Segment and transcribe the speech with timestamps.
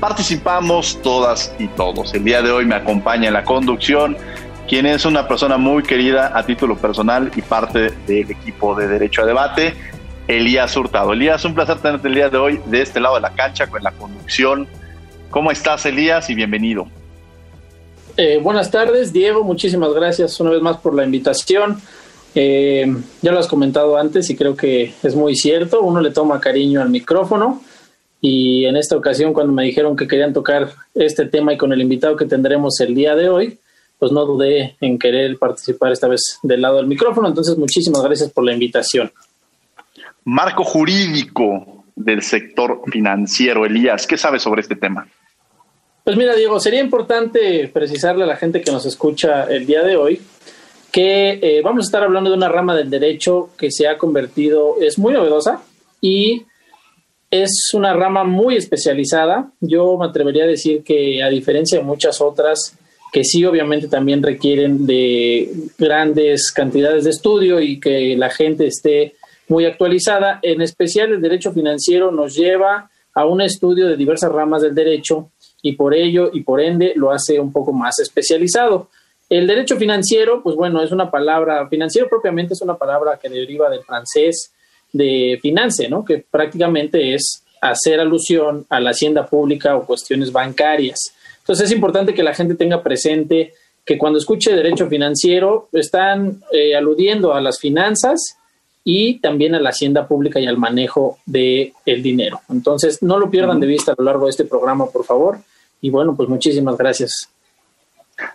[0.00, 2.14] Participamos todas y todos.
[2.14, 4.16] El día de hoy me acompaña en la conducción
[4.68, 9.22] quien es una persona muy querida a título personal y parte del equipo de Derecho
[9.22, 9.74] a Debate,
[10.28, 11.14] Elías Hurtado.
[11.14, 13.82] Elías, un placer tenerte el día de hoy de este lado de la cancha con
[13.82, 14.68] la conducción.
[15.30, 16.30] ¿Cómo estás, Elías?
[16.30, 16.86] Y bienvenido.
[18.16, 19.42] Eh, buenas tardes, Diego.
[19.42, 21.80] Muchísimas gracias una vez más por la invitación.
[22.36, 22.86] Eh,
[23.20, 26.82] ya lo has comentado antes y creo que es muy cierto, uno le toma cariño
[26.82, 27.62] al micrófono
[28.20, 31.80] y en esta ocasión cuando me dijeron que querían tocar este tema y con el
[31.80, 33.58] invitado que tendremos el día de hoy,
[33.98, 38.30] pues no dudé en querer participar esta vez del lado del micrófono, entonces muchísimas gracias
[38.30, 39.12] por la invitación.
[40.24, 45.08] Marco jurídico del sector financiero, Elías, ¿qué sabes sobre este tema?
[46.04, 49.96] Pues mira, Diego, sería importante precisarle a la gente que nos escucha el día de
[49.96, 50.20] hoy
[50.92, 54.76] que eh, vamos a estar hablando de una rama del derecho que se ha convertido,
[54.80, 55.62] es muy novedosa
[56.00, 56.46] y
[57.30, 59.50] es una rama muy especializada.
[59.60, 62.76] Yo me atrevería a decir que a diferencia de muchas otras,
[63.12, 69.14] que sí obviamente también requieren de grandes cantidades de estudio y que la gente esté
[69.48, 74.62] muy actualizada, en especial el derecho financiero nos lleva a un estudio de diversas ramas
[74.62, 75.30] del derecho
[75.62, 78.88] y por ello y por ende lo hace un poco más especializado.
[79.28, 83.68] El derecho financiero, pues bueno, es una palabra, financiero propiamente es una palabra que deriva
[83.68, 84.52] del francés
[84.92, 86.04] de finance, ¿no?
[86.04, 91.12] Que prácticamente es hacer alusión a la hacienda pública o cuestiones bancarias.
[91.38, 93.54] Entonces es importante que la gente tenga presente
[93.84, 98.36] que cuando escuche derecho financiero están eh, aludiendo a las finanzas
[98.84, 102.40] y también a la hacienda pública y al manejo del el dinero.
[102.50, 105.38] Entonces no lo pierdan de vista a lo largo de este programa, por favor.
[105.80, 107.30] Y bueno, pues muchísimas gracias.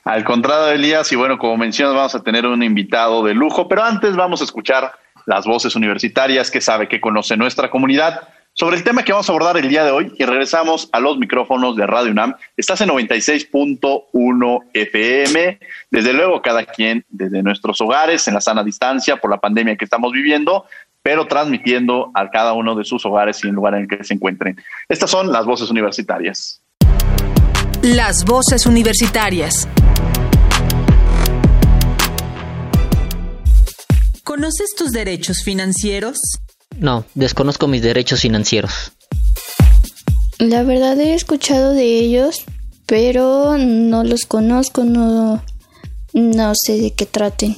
[0.03, 3.83] Al contrario, Elías, y bueno, como mencionas, vamos a tener un invitado de lujo, pero
[3.83, 4.91] antes vamos a escuchar
[5.25, 9.31] las voces universitarias que sabe que conoce nuestra comunidad sobre el tema que vamos a
[9.31, 12.35] abordar el día de hoy y regresamos a los micrófonos de Radio UNAM.
[12.55, 19.17] Estás en 96.1 FM, desde luego cada quien desde nuestros hogares, en la sana distancia
[19.17, 20.65] por la pandemia que estamos viviendo,
[21.01, 24.13] pero transmitiendo a cada uno de sus hogares y el lugar en el que se
[24.13, 24.61] encuentren.
[24.87, 26.61] Estas son las voces universitarias.
[27.81, 29.67] Las voces universitarias.
[34.23, 36.17] ¿Conoces tus derechos financieros?
[36.79, 38.93] No, desconozco mis derechos financieros.
[40.39, 42.45] La verdad he escuchado de ellos,
[42.85, 45.43] pero no los conozco, no,
[46.13, 47.57] no sé de qué traten.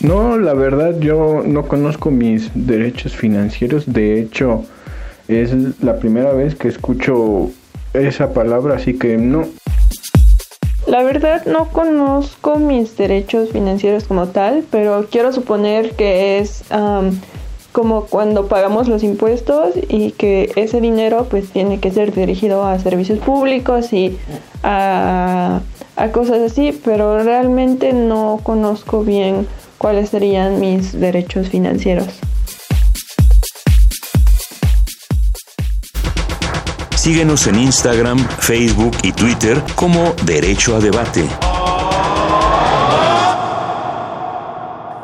[0.00, 3.92] No, la verdad yo no conozco mis derechos financieros.
[3.92, 4.64] De hecho,
[5.26, 5.50] es
[5.82, 7.50] la primera vez que escucho
[7.94, 9.48] esa palabra, así que no.
[10.90, 16.64] La verdad no conozco mis derechos financieros como tal, pero quiero suponer que es
[17.70, 22.76] como cuando pagamos los impuestos y que ese dinero pues tiene que ser dirigido a
[22.80, 24.18] servicios públicos y
[24.64, 25.60] a,
[25.94, 29.46] a cosas así, pero realmente no conozco bien
[29.78, 32.18] cuáles serían mis derechos financieros.
[37.10, 41.24] Síguenos en Instagram, Facebook y Twitter como Derecho a Debate.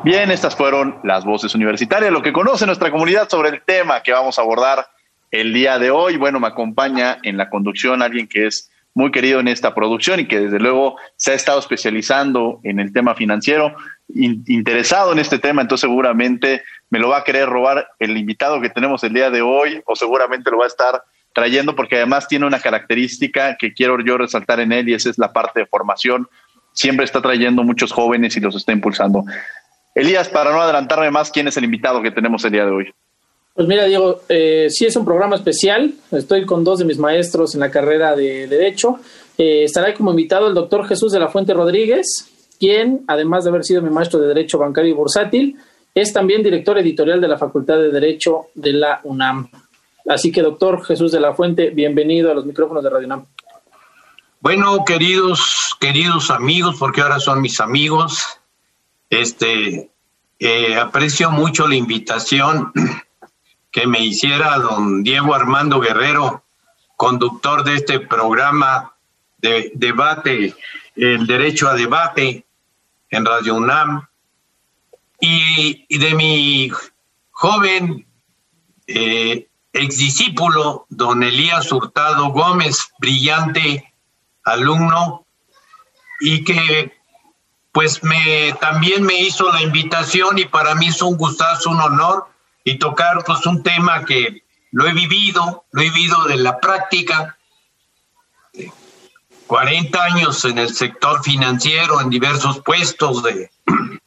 [0.05, 4.13] Bien, estas fueron las voces universitarias, lo que conoce nuestra comunidad sobre el tema que
[4.13, 4.87] vamos a abordar
[5.33, 6.17] el día de hoy.
[6.17, 10.29] Bueno, me acompaña en la conducción alguien que es muy querido en esta producción y
[10.29, 13.75] que desde luego se ha estado especializando en el tema financiero,
[14.15, 18.71] interesado en este tema, entonces seguramente me lo va a querer robar el invitado que
[18.71, 21.03] tenemos el día de hoy o seguramente lo va a estar
[21.37, 25.19] trayendo, porque además tiene una característica que quiero yo resaltar en él y esa es
[25.19, 26.27] la parte de formación.
[26.73, 29.23] Siempre está trayendo muchos jóvenes y los está impulsando.
[29.95, 32.95] Elías, para no adelantarme más, ¿quién es el invitado que tenemos el día de hoy?
[33.53, 35.93] Pues mira, Diego, eh, sí es un programa especial.
[36.11, 38.99] Estoy con dos de mis maestros en la carrera de Derecho.
[39.37, 42.07] Eh, estará como invitado el doctor Jesús de la Fuente Rodríguez,
[42.59, 45.57] quien, además de haber sido mi maestro de Derecho Bancario y Bursátil,
[45.95, 49.51] es también director editorial de la Facultad de Derecho de la UNAM.
[50.09, 53.27] Así que, doctor Jesús de la Fuente, bienvenido a los micrófonos de Radio UNAM.
[54.41, 58.25] Bueno, queridos, queridos amigos, porque ahora son mis amigos,
[59.11, 59.91] este,
[60.39, 62.73] eh, aprecio mucho la invitación
[63.73, 66.45] que me hiciera don Diego Armando Guerrero,
[66.97, 68.95] conductor de este programa
[69.39, 70.55] de debate,
[70.95, 72.47] el derecho a debate
[73.11, 74.07] en Radio UNAM,
[75.21, 76.71] y, de mi
[77.33, 78.07] joven
[78.87, 83.93] eh, exdiscípulo, don Elías Hurtado Gómez, brillante
[84.45, 85.27] alumno,
[86.21, 86.97] y que
[87.73, 92.27] pues me también me hizo la invitación y para mí es un gustazo, un honor
[92.65, 97.37] y tocar pues un tema que lo he vivido, lo he vivido de la práctica,
[99.47, 103.51] 40 años en el sector financiero, en diversos puestos de,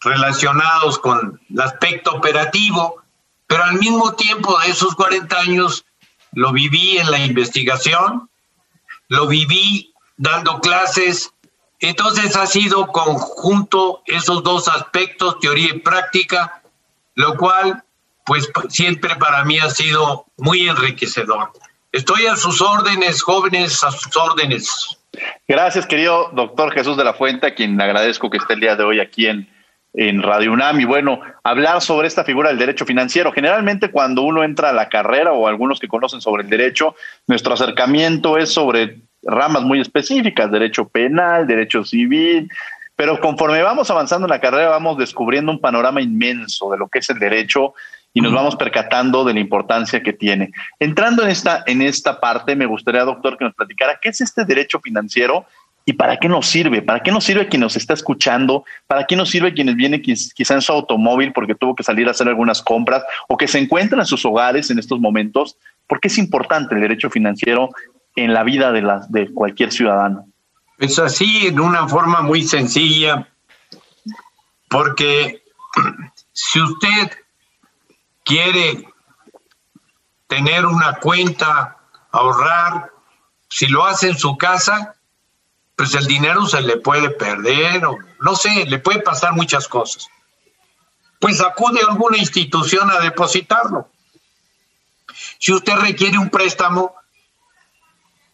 [0.00, 3.02] relacionados con el aspecto operativo,
[3.46, 5.84] pero al mismo tiempo de esos 40 años
[6.32, 8.28] lo viví en la investigación,
[9.08, 11.32] lo viví dando clases,
[11.80, 16.62] entonces ha sido conjunto esos dos aspectos, teoría y práctica,
[17.14, 17.82] lo cual
[18.24, 21.52] pues siempre para mí ha sido muy enriquecedor.
[21.92, 24.98] Estoy a sus órdenes, jóvenes, a sus órdenes.
[25.46, 28.84] Gracias, querido doctor Jesús de la Fuente, a quien agradezco que esté el día de
[28.84, 29.48] hoy aquí en,
[29.96, 30.78] en Radio UNAM.
[30.78, 33.32] Y bueno, hablar sobre esta figura del derecho financiero.
[33.32, 36.94] Generalmente cuando uno entra a la carrera o algunos que conocen sobre el derecho,
[37.26, 42.48] nuestro acercamiento es sobre ramas muy específicas, derecho penal, derecho civil,
[42.94, 47.00] pero conforme vamos avanzando en la carrera vamos descubriendo un panorama inmenso de lo que
[47.00, 47.74] es el derecho
[48.12, 50.50] y nos vamos percatando de la importancia que tiene.
[50.78, 54.46] Entrando en esta, en esta parte, me gustaría, doctor, que nos platicara qué es este
[54.46, 55.44] derecho financiero
[55.88, 59.14] y para qué nos sirve, para qué nos sirve quien nos está escuchando, para qué
[59.14, 62.60] nos sirve quienes vienen quizá en su automóvil porque tuvo que salir a hacer algunas
[62.60, 65.56] compras o que se encuentran en sus hogares en estos momentos,
[65.86, 67.70] porque es importante el derecho financiero
[68.16, 70.26] en la vida de, la, de cualquier ciudadano.
[70.78, 73.28] Es así, en una forma muy sencilla,
[74.68, 75.44] porque
[76.32, 77.12] si usted
[78.24, 78.88] quiere
[80.26, 81.76] tener una cuenta,
[82.10, 82.90] ahorrar,
[83.48, 84.95] si lo hace en su casa,
[85.76, 90.08] pues el dinero se le puede perder o no sé, le puede pasar muchas cosas.
[91.20, 93.88] Pues acude a alguna institución a depositarlo.
[95.38, 96.94] Si usted requiere un préstamo,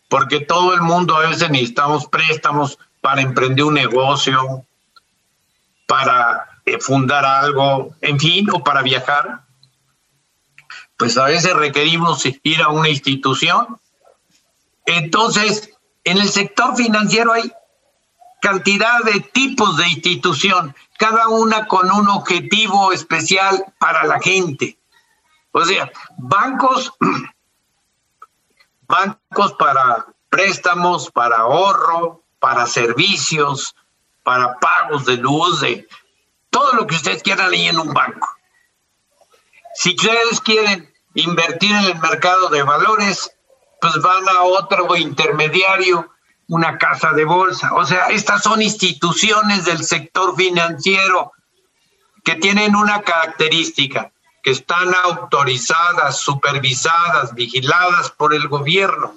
[0.09, 4.65] porque todo el mundo a veces necesitamos préstamos para emprender un negocio,
[5.87, 9.43] para eh, fundar algo, en fin, o para viajar.
[10.97, 13.81] Pues a veces requerimos ir a una institución.
[14.87, 15.72] Entonces,
[16.05, 17.53] en el sector financiero hay
[18.41, 24.79] cantidad de tipos de institución, cada una con un objetivo especial para la gente.
[25.53, 26.93] O sea, bancos
[28.89, 33.77] bancos para préstamos, para ahorro, para servicios,
[34.23, 35.87] para pagos de luz, de
[36.51, 38.29] todo lo que ustedes quieran ahí en un banco.
[39.75, 43.31] Si ustedes quieren invertir en el mercado de valores,
[43.82, 46.08] pues van a otro intermediario,
[46.46, 47.75] una casa de bolsa.
[47.75, 51.32] O sea, estas son instituciones del sector financiero
[52.22, 59.17] que tienen una característica que están autorizadas, supervisadas, vigiladas por el gobierno.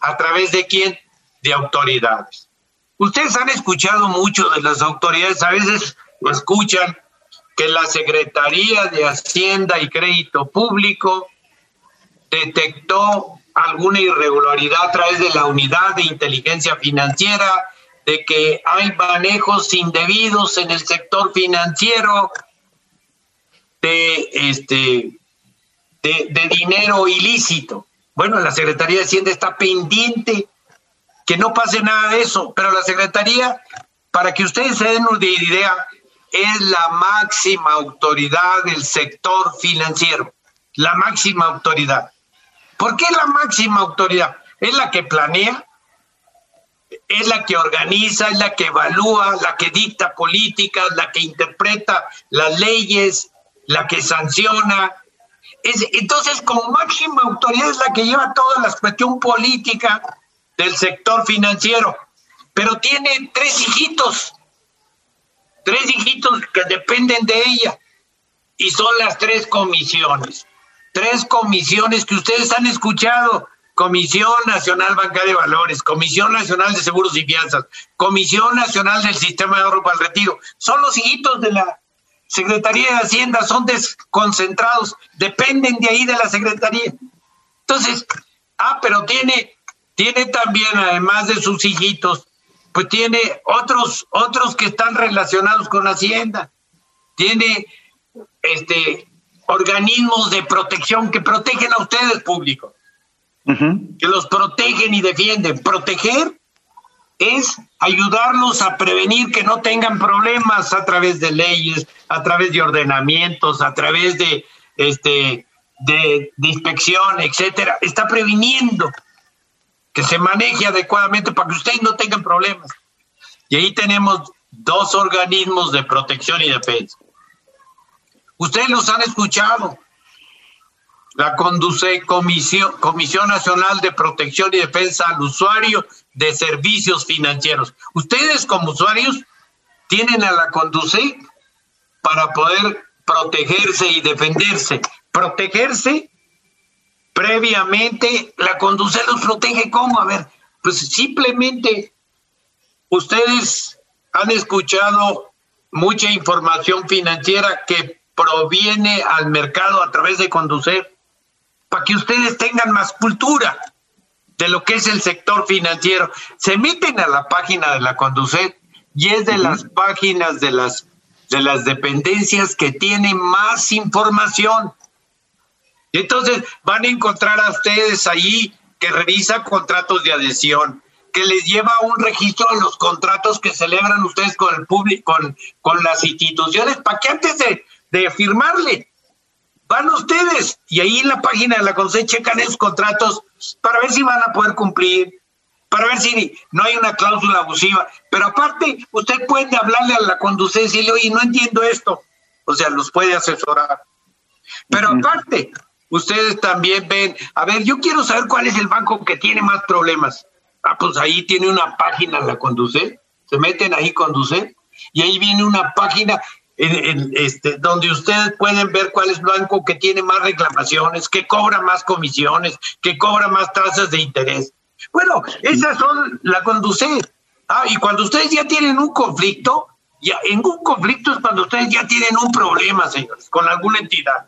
[0.00, 0.98] ¿A través de quién?
[1.42, 2.48] De autoridades.
[2.96, 6.96] Ustedes han escuchado mucho de las autoridades, a veces lo escuchan,
[7.58, 11.26] que la Secretaría de Hacienda y Crédito Público
[12.30, 17.68] detectó alguna irregularidad a través de la unidad de inteligencia financiera,
[18.06, 22.32] de que hay manejos indebidos en el sector financiero,
[23.82, 25.12] de, este,
[26.02, 27.86] de, dinero ilícito.
[28.14, 30.48] Bueno, la Secretaría de Hacienda está pendiente
[31.26, 33.60] que no pase nada de eso, pero la Secretaría,
[34.10, 35.86] para que ustedes se den una idea,
[36.32, 40.34] es la máxima autoridad del sector financiero,
[40.74, 42.10] la máxima autoridad.
[42.78, 44.36] ¿Por qué la máxima autoridad?
[44.60, 45.66] Es la que planea,
[47.08, 52.08] es la que organiza, es la que evalúa, la que dicta políticas, la que interpreta
[52.30, 53.30] las leyes,
[53.66, 54.92] la que sanciona.
[55.62, 60.00] Es, entonces, como máxima autoridad es la que lleva toda la cuestión política
[60.56, 61.96] del sector financiero,
[62.54, 64.34] pero tiene tres hijitos,
[65.64, 67.78] tres hijitos que dependen de ella,
[68.56, 70.47] y son las tres comisiones.
[70.98, 73.48] Tres comisiones que ustedes han escuchado.
[73.74, 79.58] Comisión Nacional Bancaria de Valores, Comisión Nacional de Seguros y Fianzas, Comisión Nacional del Sistema
[79.58, 80.40] de Ahorro para el Retiro.
[80.56, 81.78] Son los hijitos de la
[82.26, 86.92] Secretaría de Hacienda, son desconcentrados, dependen de ahí de la Secretaría.
[87.60, 88.04] Entonces,
[88.58, 89.54] ah, pero tiene,
[89.94, 92.26] tiene también, además de sus hijitos,
[92.72, 96.50] pues tiene otros, otros que están relacionados con Hacienda.
[97.14, 97.66] Tiene
[98.42, 99.07] este
[99.48, 102.74] organismos de protección que protegen a ustedes, público
[103.98, 105.58] que los protegen y defienden.
[105.60, 106.38] Proteger
[107.18, 112.60] es ayudarlos a prevenir que no tengan problemas a través de leyes, a través de
[112.60, 114.44] ordenamientos, a través de
[114.76, 115.46] este
[115.80, 117.78] de, de inspección, etcétera.
[117.80, 118.90] Está previniendo
[119.94, 122.70] que se maneje adecuadamente para que ustedes no tengan problemas.
[123.48, 126.98] Y ahí tenemos dos organismos de protección y defensa.
[128.38, 129.78] Ustedes los han escuchado
[131.14, 137.74] la conduce Comisión, Comisión Nacional de Protección y Defensa al Usuario de Servicios Financieros.
[137.94, 139.18] Ustedes como usuarios
[139.88, 141.18] tienen a la conduce
[142.02, 144.80] para poder protegerse y defenderse.
[145.10, 146.08] Protegerse
[147.12, 150.00] previamente, la conduce los protege cómo?
[150.00, 150.28] A ver,
[150.62, 151.92] pues simplemente
[152.90, 153.80] ustedes
[154.12, 155.32] han escuchado
[155.72, 160.86] mucha información financiera que proviene al mercado a través de conducir
[161.68, 163.58] para que ustedes tengan más cultura
[164.36, 166.10] de lo que es el sector financiero.
[166.36, 168.58] Se meten a la página de la Conducet
[168.94, 170.86] y es de las páginas de las
[171.30, 174.72] de las dependencias que tienen más información.
[175.92, 180.82] Entonces van a encontrar a ustedes allí que revisa contratos de adhesión,
[181.12, 185.36] que les lleva un registro de los contratos que celebran ustedes con el público, con,
[185.60, 188.88] con las instituciones, para que antes de, de firmarle
[189.68, 193.22] van ustedes y ahí en la página de la CONCE checan esos contratos
[193.60, 195.20] para ver si van a poder cumplir,
[195.68, 197.86] para ver si no hay una cláusula abusiva.
[198.10, 202.00] Pero aparte, usted puede hablarle a la conducción y decirle, oye, no entiendo esto.
[202.46, 203.82] O sea, los puede asesorar.
[204.70, 205.52] Pero aparte,
[205.90, 209.62] ustedes también ven, a ver, yo quiero saber cuál es el banco que tiene más
[209.68, 210.26] problemas.
[210.62, 214.56] Ah, pues ahí tiene una página la conduce, se meten ahí conduce
[214.92, 216.20] y ahí viene una página
[216.58, 221.26] en, este, donde ustedes pueden ver cuál es el banco que tiene más reclamaciones, que
[221.26, 224.52] cobra más comisiones, que cobra más tasas de interés.
[224.92, 227.12] Bueno, esas son la conducir.
[227.46, 229.68] Ah, y cuando ustedes ya tienen un conflicto,
[230.02, 234.26] ya, en un conflicto es cuando ustedes ya tienen un problema, señores, con alguna entidad.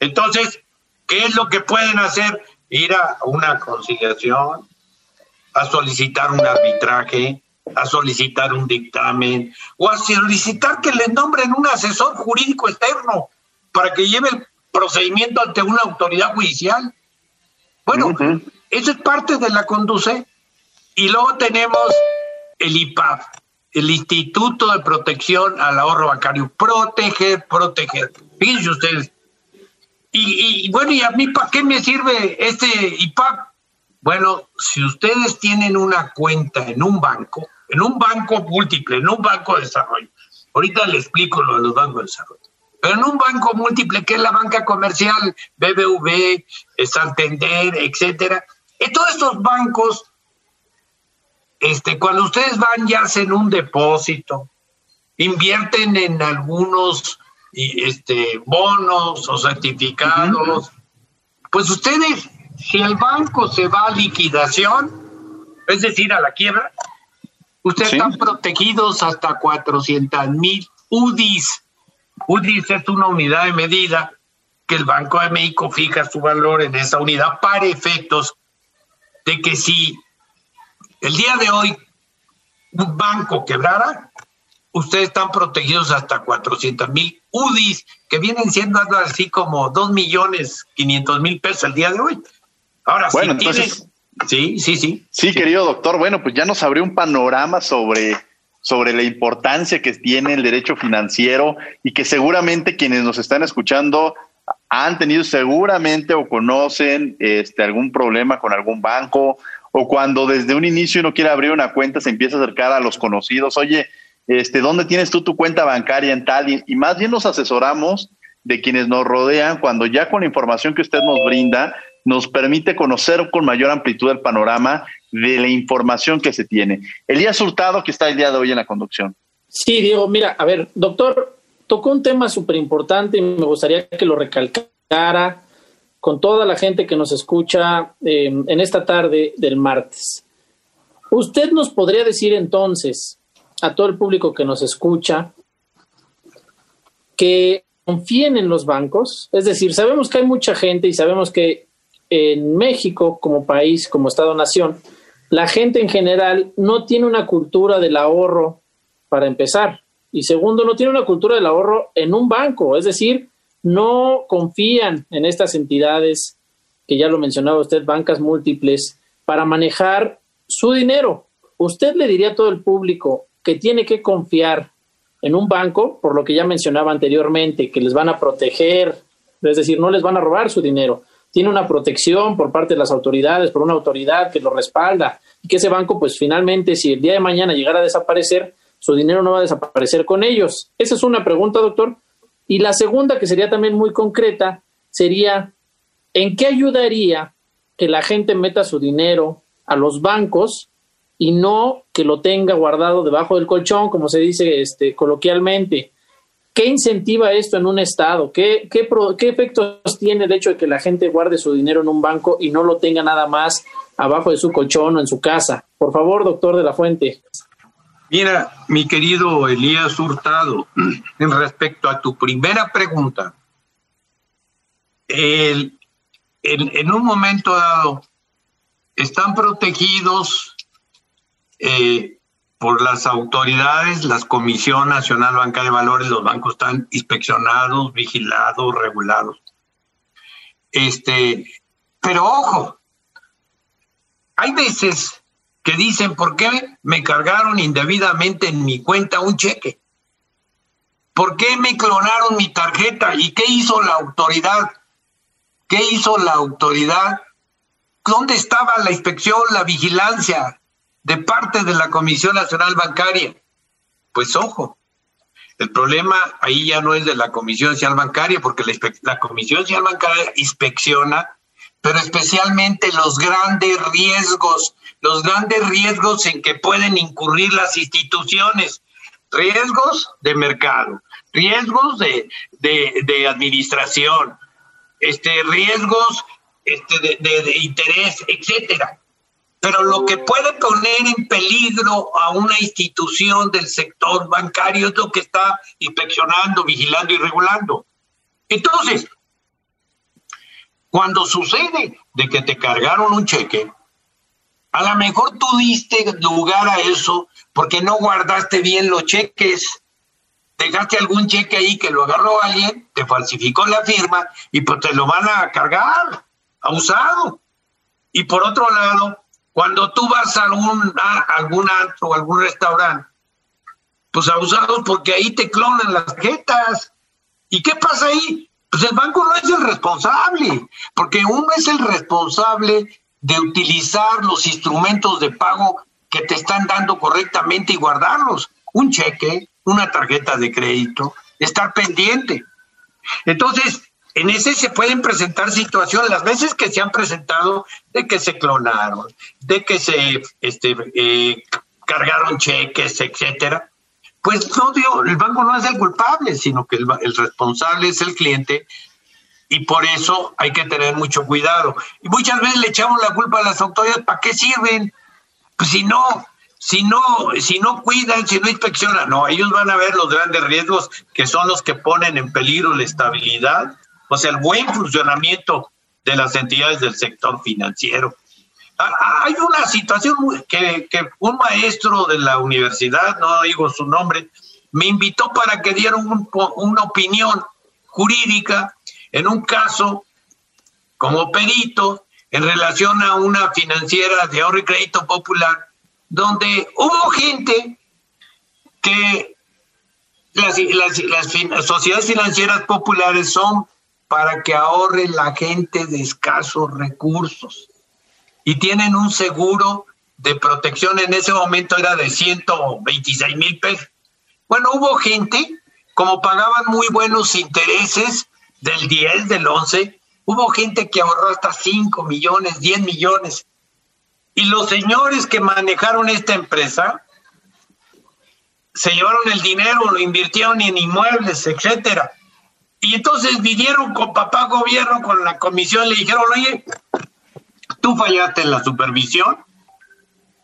[0.00, 0.60] Entonces,
[1.06, 2.40] ¿qué es lo que pueden hacer?
[2.70, 4.68] Ir a una conciliación,
[5.54, 7.43] a solicitar un arbitraje,
[7.74, 13.30] a solicitar un dictamen o a solicitar que le nombren un asesor jurídico externo
[13.72, 16.94] para que lleve el procedimiento ante una autoridad judicial.
[17.86, 18.14] Bueno,
[18.70, 20.26] eso es parte de la conduce.
[20.94, 21.92] Y luego tenemos
[22.58, 23.22] el IPAP,
[23.72, 26.52] el Instituto de Protección al Ahorro Bancario.
[26.56, 28.12] Proteger, proteger.
[28.38, 29.10] Fíjense ustedes.
[30.12, 32.68] Y, y bueno, ¿y a mí para qué me sirve este
[32.98, 33.48] IPAP?
[34.00, 39.20] Bueno, si ustedes tienen una cuenta en un banco, en un banco múltiple, en un
[39.20, 40.08] banco de desarrollo.
[40.54, 42.42] Ahorita le explico lo de los bancos de desarrollo.
[42.80, 46.44] Pero en un banco múltiple, que es la banca comercial, BBV,
[46.84, 48.44] Santander, etcétera,
[48.78, 50.04] en todos estos bancos,
[51.58, 54.50] este, cuando ustedes van y hacen un depósito,
[55.16, 57.18] invierten en algunos
[57.52, 60.70] este, bonos o certificados,
[61.50, 62.28] pues ustedes,
[62.58, 65.04] si el banco se va a liquidación,
[65.66, 66.72] es decir, a la quiebra,
[67.64, 71.64] Ustedes están protegidos hasta 400 mil UDIs.
[72.28, 74.12] UDIs es una unidad de medida
[74.66, 78.34] que el Banco de México fija su valor en esa unidad para efectos
[79.24, 79.98] de que si
[81.00, 81.76] el día de hoy
[82.72, 84.10] un banco quebrara,
[84.72, 90.66] ustedes están protegidos hasta 400 mil UDIs, que vienen siendo algo así como 2 millones
[90.74, 92.22] 500 mil pesos el día de hoy.
[92.84, 93.88] Ahora, si entonces...
[94.28, 95.04] Sí, sí, sí.
[95.10, 95.98] Sí, querido doctor.
[95.98, 98.16] Bueno, pues ya nos abrió un panorama sobre,
[98.60, 104.14] sobre la importancia que tiene el derecho financiero y que seguramente quienes nos están escuchando
[104.68, 109.38] han tenido seguramente o conocen este, algún problema con algún banco
[109.72, 112.80] o cuando desde un inicio uno quiere abrir una cuenta se empieza a acercar a
[112.80, 113.88] los conocidos, oye,
[114.26, 116.48] este, ¿dónde tienes tú tu cuenta bancaria en tal?
[116.48, 118.10] Y, y más bien nos asesoramos
[118.44, 122.76] de quienes nos rodean cuando ya con la información que usted nos brinda nos permite
[122.76, 126.80] conocer con mayor amplitud el panorama de la información que se tiene.
[127.06, 129.14] Elías Hurtado, que está el día de hoy en la conducción.
[129.48, 134.04] Sí, Diego, mira, a ver, doctor, tocó un tema súper importante y me gustaría que
[134.04, 135.42] lo recalcara cara
[136.00, 140.24] con toda la gente que nos escucha eh, en esta tarde del martes.
[141.10, 143.18] ¿Usted nos podría decir entonces
[143.62, 145.32] a todo el público que nos escucha
[147.16, 149.28] que confíen en los bancos?
[149.32, 151.68] Es decir, sabemos que hay mucha gente y sabemos que
[152.14, 154.76] en México como país, como Estado-nación,
[155.30, 158.60] la gente en general no tiene una cultura del ahorro
[159.08, 159.80] para empezar.
[160.12, 162.76] Y segundo, no tiene una cultura del ahorro en un banco.
[162.76, 163.30] Es decir,
[163.64, 166.38] no confían en estas entidades,
[166.86, 171.26] que ya lo mencionaba usted, bancas múltiples, para manejar su dinero.
[171.56, 174.70] Usted le diría a todo el público que tiene que confiar
[175.20, 178.94] en un banco, por lo que ya mencionaba anteriormente, que les van a proteger,
[179.42, 181.02] es decir, no les van a robar su dinero.
[181.34, 185.48] Tiene una protección por parte de las autoridades, por una autoridad que lo respalda, y
[185.48, 189.20] que ese banco, pues finalmente, si el día de mañana llegara a desaparecer, su dinero
[189.20, 190.70] no va a desaparecer con ellos.
[190.78, 191.96] Esa es una pregunta, doctor.
[192.46, 195.52] Y la segunda, que sería también muy concreta, sería,
[196.12, 197.34] ¿en qué ayudaría
[197.76, 200.68] que la gente meta su dinero a los bancos
[201.18, 205.93] y no que lo tenga guardado debajo del colchón, como se dice este, coloquialmente?
[206.54, 208.30] ¿Qué incentiva esto en un estado?
[208.30, 211.88] ¿Qué, qué, ¿Qué efectos tiene el hecho de que la gente guarde su dinero en
[211.88, 213.64] un banco y no lo tenga nada más
[213.96, 215.64] abajo de su colchón o en su casa?
[215.76, 217.24] Por favor, doctor de la Fuente.
[218.08, 220.68] Mira, mi querido Elías Hurtado,
[221.18, 223.34] en respecto a tu primera pregunta,
[225.08, 225.72] en,
[226.92, 228.02] un momento dado
[228.94, 230.54] están protegidos
[231.58, 232.18] eh,
[232.64, 239.36] por las autoridades, la Comisión Nacional Banca de Valores, los bancos están inspeccionados, vigilados, regulados.
[240.72, 241.44] Este,
[242.00, 242.80] pero ojo,
[244.36, 245.22] hay veces
[245.62, 249.78] que dicen, ¿por qué me cargaron indebidamente en mi cuenta un cheque?
[251.12, 253.14] ¿Por qué me clonaron mi tarjeta?
[253.14, 254.70] ¿Y qué hizo la autoridad?
[255.68, 257.20] ¿Qué hizo la autoridad?
[258.02, 260.62] ¿Dónde estaba la inspección, la vigilancia
[261.04, 263.34] de parte de la Comisión Nacional Bancaria?
[264.12, 264.76] Pues ojo,
[265.58, 268.64] el problema ahí ya no es de la Comisión Nacional Bancaria, porque
[269.02, 271.38] la, Comisión Nacional Bancaria inspecciona,
[271.80, 278.82] pero especialmente los grandes riesgos los grandes riesgos en que pueden incurrir las instituciones,
[279.30, 281.02] riesgos de mercado,
[281.34, 284.38] riesgos de, de, administración,
[285.00, 286.24] este, riesgos
[286.64, 288.98] este, de, de, interés, etcétera.
[289.64, 295.10] Pero lo que puede poner en peligro a una institución del sector bancario es lo
[295.10, 297.86] que está inspeccionando, vigilando y regulando.
[298.46, 299.08] Entonces,
[300.90, 303.72] cuando sucede de que te cargaron un cheque,
[304.72, 309.82] a lo mejor tú diste lugar a eso porque no guardaste bien los cheques.
[310.58, 314.92] Dejaste algún cheque ahí que lo agarró alguien, te falsificó la firma y pues te
[314.92, 316.26] lo van a cargar,
[316.60, 317.40] abusado.
[318.12, 319.23] Y por otro lado,
[319.54, 323.06] cuando tú vas a algún, a algún antro o algún restaurante,
[324.10, 326.92] pues abusados porque ahí te clonan las tarjetas.
[327.48, 328.50] ¿Y qué pasa ahí?
[328.68, 334.44] Pues el banco no es el responsable, porque uno es el responsable de utilizar los
[334.48, 338.50] instrumentos de pago que te están dando correctamente y guardarlos.
[338.72, 342.44] Un cheque, una tarjeta de crédito, estar pendiente.
[343.24, 343.82] Entonces,
[344.14, 348.38] en ese se pueden presentar situaciones, las veces que se han presentado, de que se
[348.38, 349.06] clonaron,
[349.40, 351.42] de que se este, eh,
[351.84, 353.70] cargaron cheques, etcétera.
[354.22, 358.14] Pues no, digo, el banco no es el culpable, sino que el responsable es el
[358.14, 358.66] cliente
[359.48, 361.76] y por eso hay que tener mucho cuidado.
[362.02, 364.92] Y muchas veces le echamos la culpa a las autoridades, ¿para qué sirven?
[365.56, 366.26] Pues si no,
[366.58, 367.00] si no,
[367.38, 371.26] si no cuidan, si no inspeccionan, no, ellos van a ver los grandes riesgos que
[371.26, 373.76] son los que ponen en peligro la estabilidad,
[374.08, 375.70] o sea, el buen funcionamiento
[376.04, 378.16] de las entidades del sector financiero.
[378.78, 380.16] Ah, hay una situación
[380.48, 380.88] que,
[381.18, 384.28] un maestro de la universidad, no digo su nombre,
[384.72, 387.44] me invitó para que diera una opinión
[387.86, 388.74] jurídica
[389.12, 390.04] en un caso
[390.98, 395.68] como perito en relación a una financiera de ahorro y crédito popular,
[396.08, 397.78] donde hubo gente
[398.82, 399.36] que
[400.32, 400.56] las,
[401.64, 403.68] sociedades financieras populares son
[404.14, 407.68] para que ahorre la gente de escasos recursos
[408.44, 409.86] y tienen un seguro
[410.18, 413.88] de protección en ese momento era de 126 mil pesos.
[414.46, 415.60] Bueno, hubo gente,
[415.94, 418.28] como pagaban muy buenos intereses,
[418.60, 423.48] del 10, del 11, hubo gente que ahorró hasta 5 millones, 10 millones.
[424.36, 427.02] Y los señores que manejaron esta empresa
[428.74, 432.12] se llevaron el dinero, lo invirtieron en inmuebles, etcétera.
[432.84, 436.64] Y entonces vinieron con papá gobierno, con la comisión, le dijeron, oye,
[437.80, 439.38] tú fallaste en la supervisión,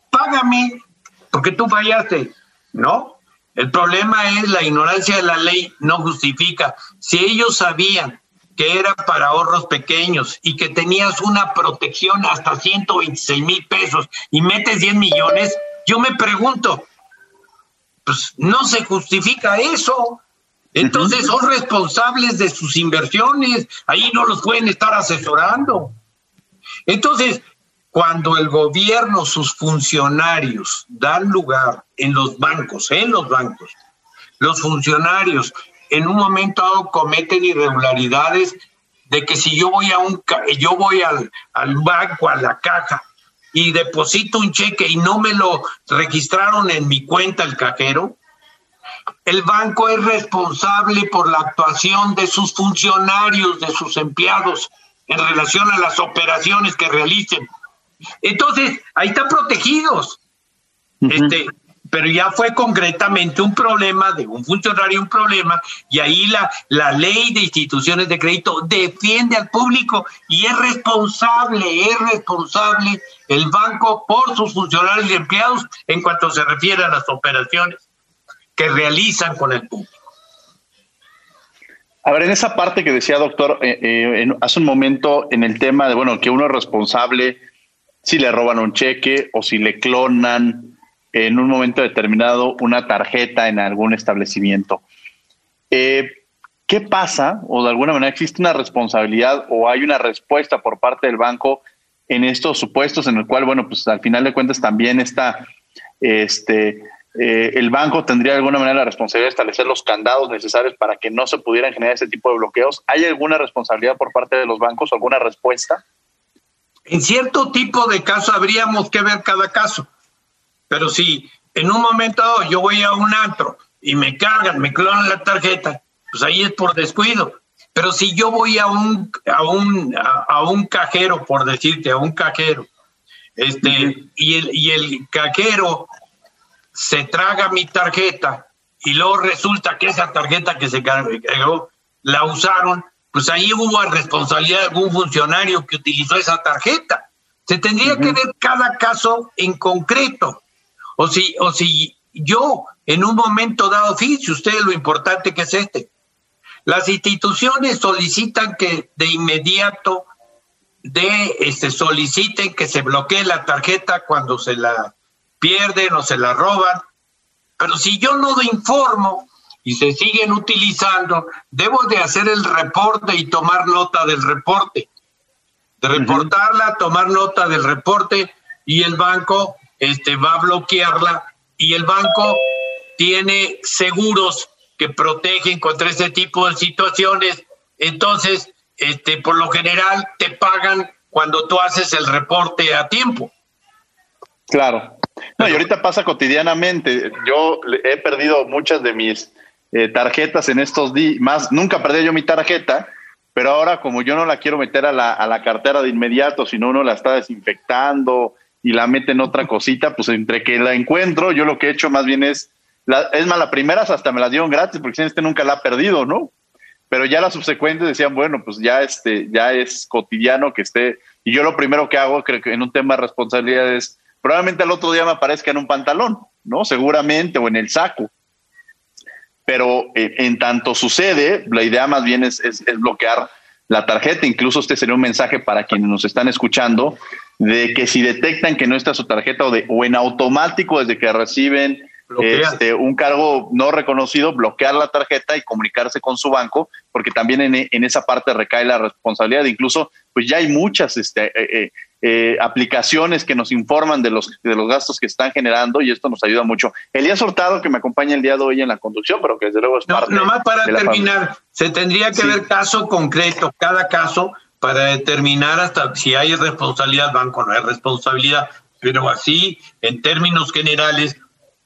[0.09, 0.81] págame,
[1.29, 2.33] porque tú fallaste.
[2.73, 3.19] No,
[3.53, 6.73] el problema es la ignorancia de la ley no justifica.
[6.99, 8.19] Si ellos sabían
[8.57, 14.41] que era para ahorros pequeños y que tenías una protección hasta 126 mil pesos y
[14.41, 16.87] metes 10 millones, yo me pregunto,
[18.03, 20.21] pues no se justifica eso.
[20.73, 25.91] Entonces son responsables de sus inversiones, ahí no los pueden estar asesorando.
[26.85, 27.41] Entonces,
[27.89, 33.69] cuando el gobierno, sus funcionarios dan lugar en los bancos, en los bancos,
[34.39, 35.53] los funcionarios
[35.89, 38.55] en un momento dado cometen irregularidades
[39.05, 40.23] de que si yo voy a un
[40.57, 43.03] yo voy al, al banco, a la caja,
[43.53, 48.17] y deposito un cheque y no me lo registraron en mi cuenta el cajero,
[49.25, 54.69] el banco es responsable por la actuación de sus funcionarios, de sus empleados,
[55.07, 57.47] en relación a las operaciones que realicen.
[58.21, 60.19] Entonces, ahí están protegidos.
[61.01, 61.47] Este,
[61.89, 66.91] pero ya fue concretamente un problema de un funcionario, un problema, y ahí la, la
[66.93, 74.05] ley de instituciones de crédito defiende al público y es responsable, es responsable el banco
[74.07, 77.90] por sus funcionarios y empleados en cuanto se refiere a las operaciones
[78.61, 79.91] que realizan con el público.
[82.03, 85.57] A ver, en esa parte que decía doctor eh, eh, hace un momento en el
[85.57, 87.39] tema de, bueno, que uno es responsable
[88.03, 90.77] si le roban un cheque o si le clonan
[91.11, 94.81] en un momento determinado una tarjeta en algún establecimiento.
[95.71, 96.11] Eh,
[96.67, 97.41] ¿Qué pasa?
[97.47, 101.63] O de alguna manera existe una responsabilidad o hay una respuesta por parte del banco
[102.07, 105.47] en estos supuestos en el cual, bueno, pues al final de cuentas también está,
[105.99, 106.83] este,
[107.19, 110.95] eh, el banco tendría de alguna manera la responsabilidad de establecer los candados necesarios para
[110.95, 112.83] que no se pudieran generar ese tipo de bloqueos.
[112.87, 115.85] ¿Hay alguna responsabilidad por parte de los bancos, alguna respuesta?
[116.85, 119.87] En cierto tipo de caso habríamos que ver cada caso.
[120.69, 125.09] Pero si en un momento yo voy a un antro y me cargan, me clonan
[125.09, 127.41] la tarjeta, pues ahí es por descuido.
[127.73, 132.11] Pero si yo voy a un, a un, a, un cajero, por decirte, a un
[132.11, 132.67] cajero,
[133.35, 135.87] este, y, el, y el cajero
[136.73, 138.47] se traga mi tarjeta
[138.79, 141.69] y luego resulta que esa tarjeta que se cargó
[142.01, 147.09] la usaron, pues ahí hubo responsabilidad de algún funcionario que utilizó esa tarjeta.
[147.45, 150.41] Se tendría que ver cada caso en concreto.
[150.97, 155.53] O si, o si yo en un momento dado, fíjense ustedes lo importante que es
[155.53, 155.91] este.
[156.63, 160.05] Las instituciones solicitan que de inmediato
[160.83, 164.95] de este soliciten que se bloquee la tarjeta cuando se la
[165.41, 166.79] pierden o se la roban.
[167.57, 169.27] Pero si yo no informo
[169.63, 174.87] y se siguen utilizando, debo de hacer el reporte y tomar nota del reporte.
[175.81, 178.33] De reportarla, tomar nota del reporte
[178.65, 181.23] y el banco este, va a bloquearla
[181.57, 182.37] y el banco
[182.97, 187.43] tiene seguros que protegen contra ese tipo de situaciones.
[187.79, 193.31] Entonces, este, por lo general, te pagan cuando tú haces el reporte a tiempo.
[194.47, 195.00] Claro.
[195.37, 197.11] No, y ahorita pasa cotidianamente.
[197.27, 199.31] Yo he perdido muchas de mis
[199.71, 201.19] eh, tarjetas en estos días.
[201.19, 202.87] Más, nunca perdí yo mi tarjeta,
[203.33, 206.45] pero ahora como yo no la quiero meter a la, a la cartera de inmediato,
[206.45, 211.31] sino uno la está desinfectando, y la meten otra cosita, pues entre que la encuentro,
[211.31, 212.51] yo lo que he hecho más bien es,
[212.85, 215.53] la, es más, la primera hasta me la dieron gratis, porque si este nunca la
[215.53, 216.31] ha perdido, ¿no?
[216.89, 221.33] Pero ya las subsecuentes decían, bueno, pues ya este, ya es cotidiano que esté, y
[221.33, 224.71] yo lo primero que hago, creo que en un tema de responsabilidad es, probablemente al
[224.71, 226.63] otro día me aparezca en un pantalón, ¿no?
[226.65, 228.09] Seguramente, o en el saco.
[229.45, 233.29] Pero eh, en tanto sucede, la idea más bien es, es, es bloquear
[233.67, 234.25] la tarjeta.
[234.25, 236.97] Incluso este sería un mensaje para quienes nos están escuchando
[237.39, 240.99] de que si detectan que no está su tarjeta o, de, o en automático desde
[240.99, 246.69] que reciben este, un cargo no reconocido, bloquear la tarjeta y comunicarse con su banco,
[246.91, 249.45] porque también en, en esa parte recae la responsabilidad.
[249.45, 251.71] Incluso, pues ya hay muchas este, eh, eh,
[252.01, 256.09] eh, aplicaciones que nos informan de los, de los gastos que están generando y esto
[256.09, 256.73] nos ayuda mucho.
[256.93, 259.61] Elías Hurtado, que me acompaña el día de hoy en la conducción, pero que desde
[259.61, 260.13] luego es parte.
[260.13, 266.15] Nomás para terminar, se tendría que ver caso concreto, cada caso, para determinar hasta si
[266.15, 271.19] hay responsabilidad banco, no hay responsabilidad, pero así, en términos generales,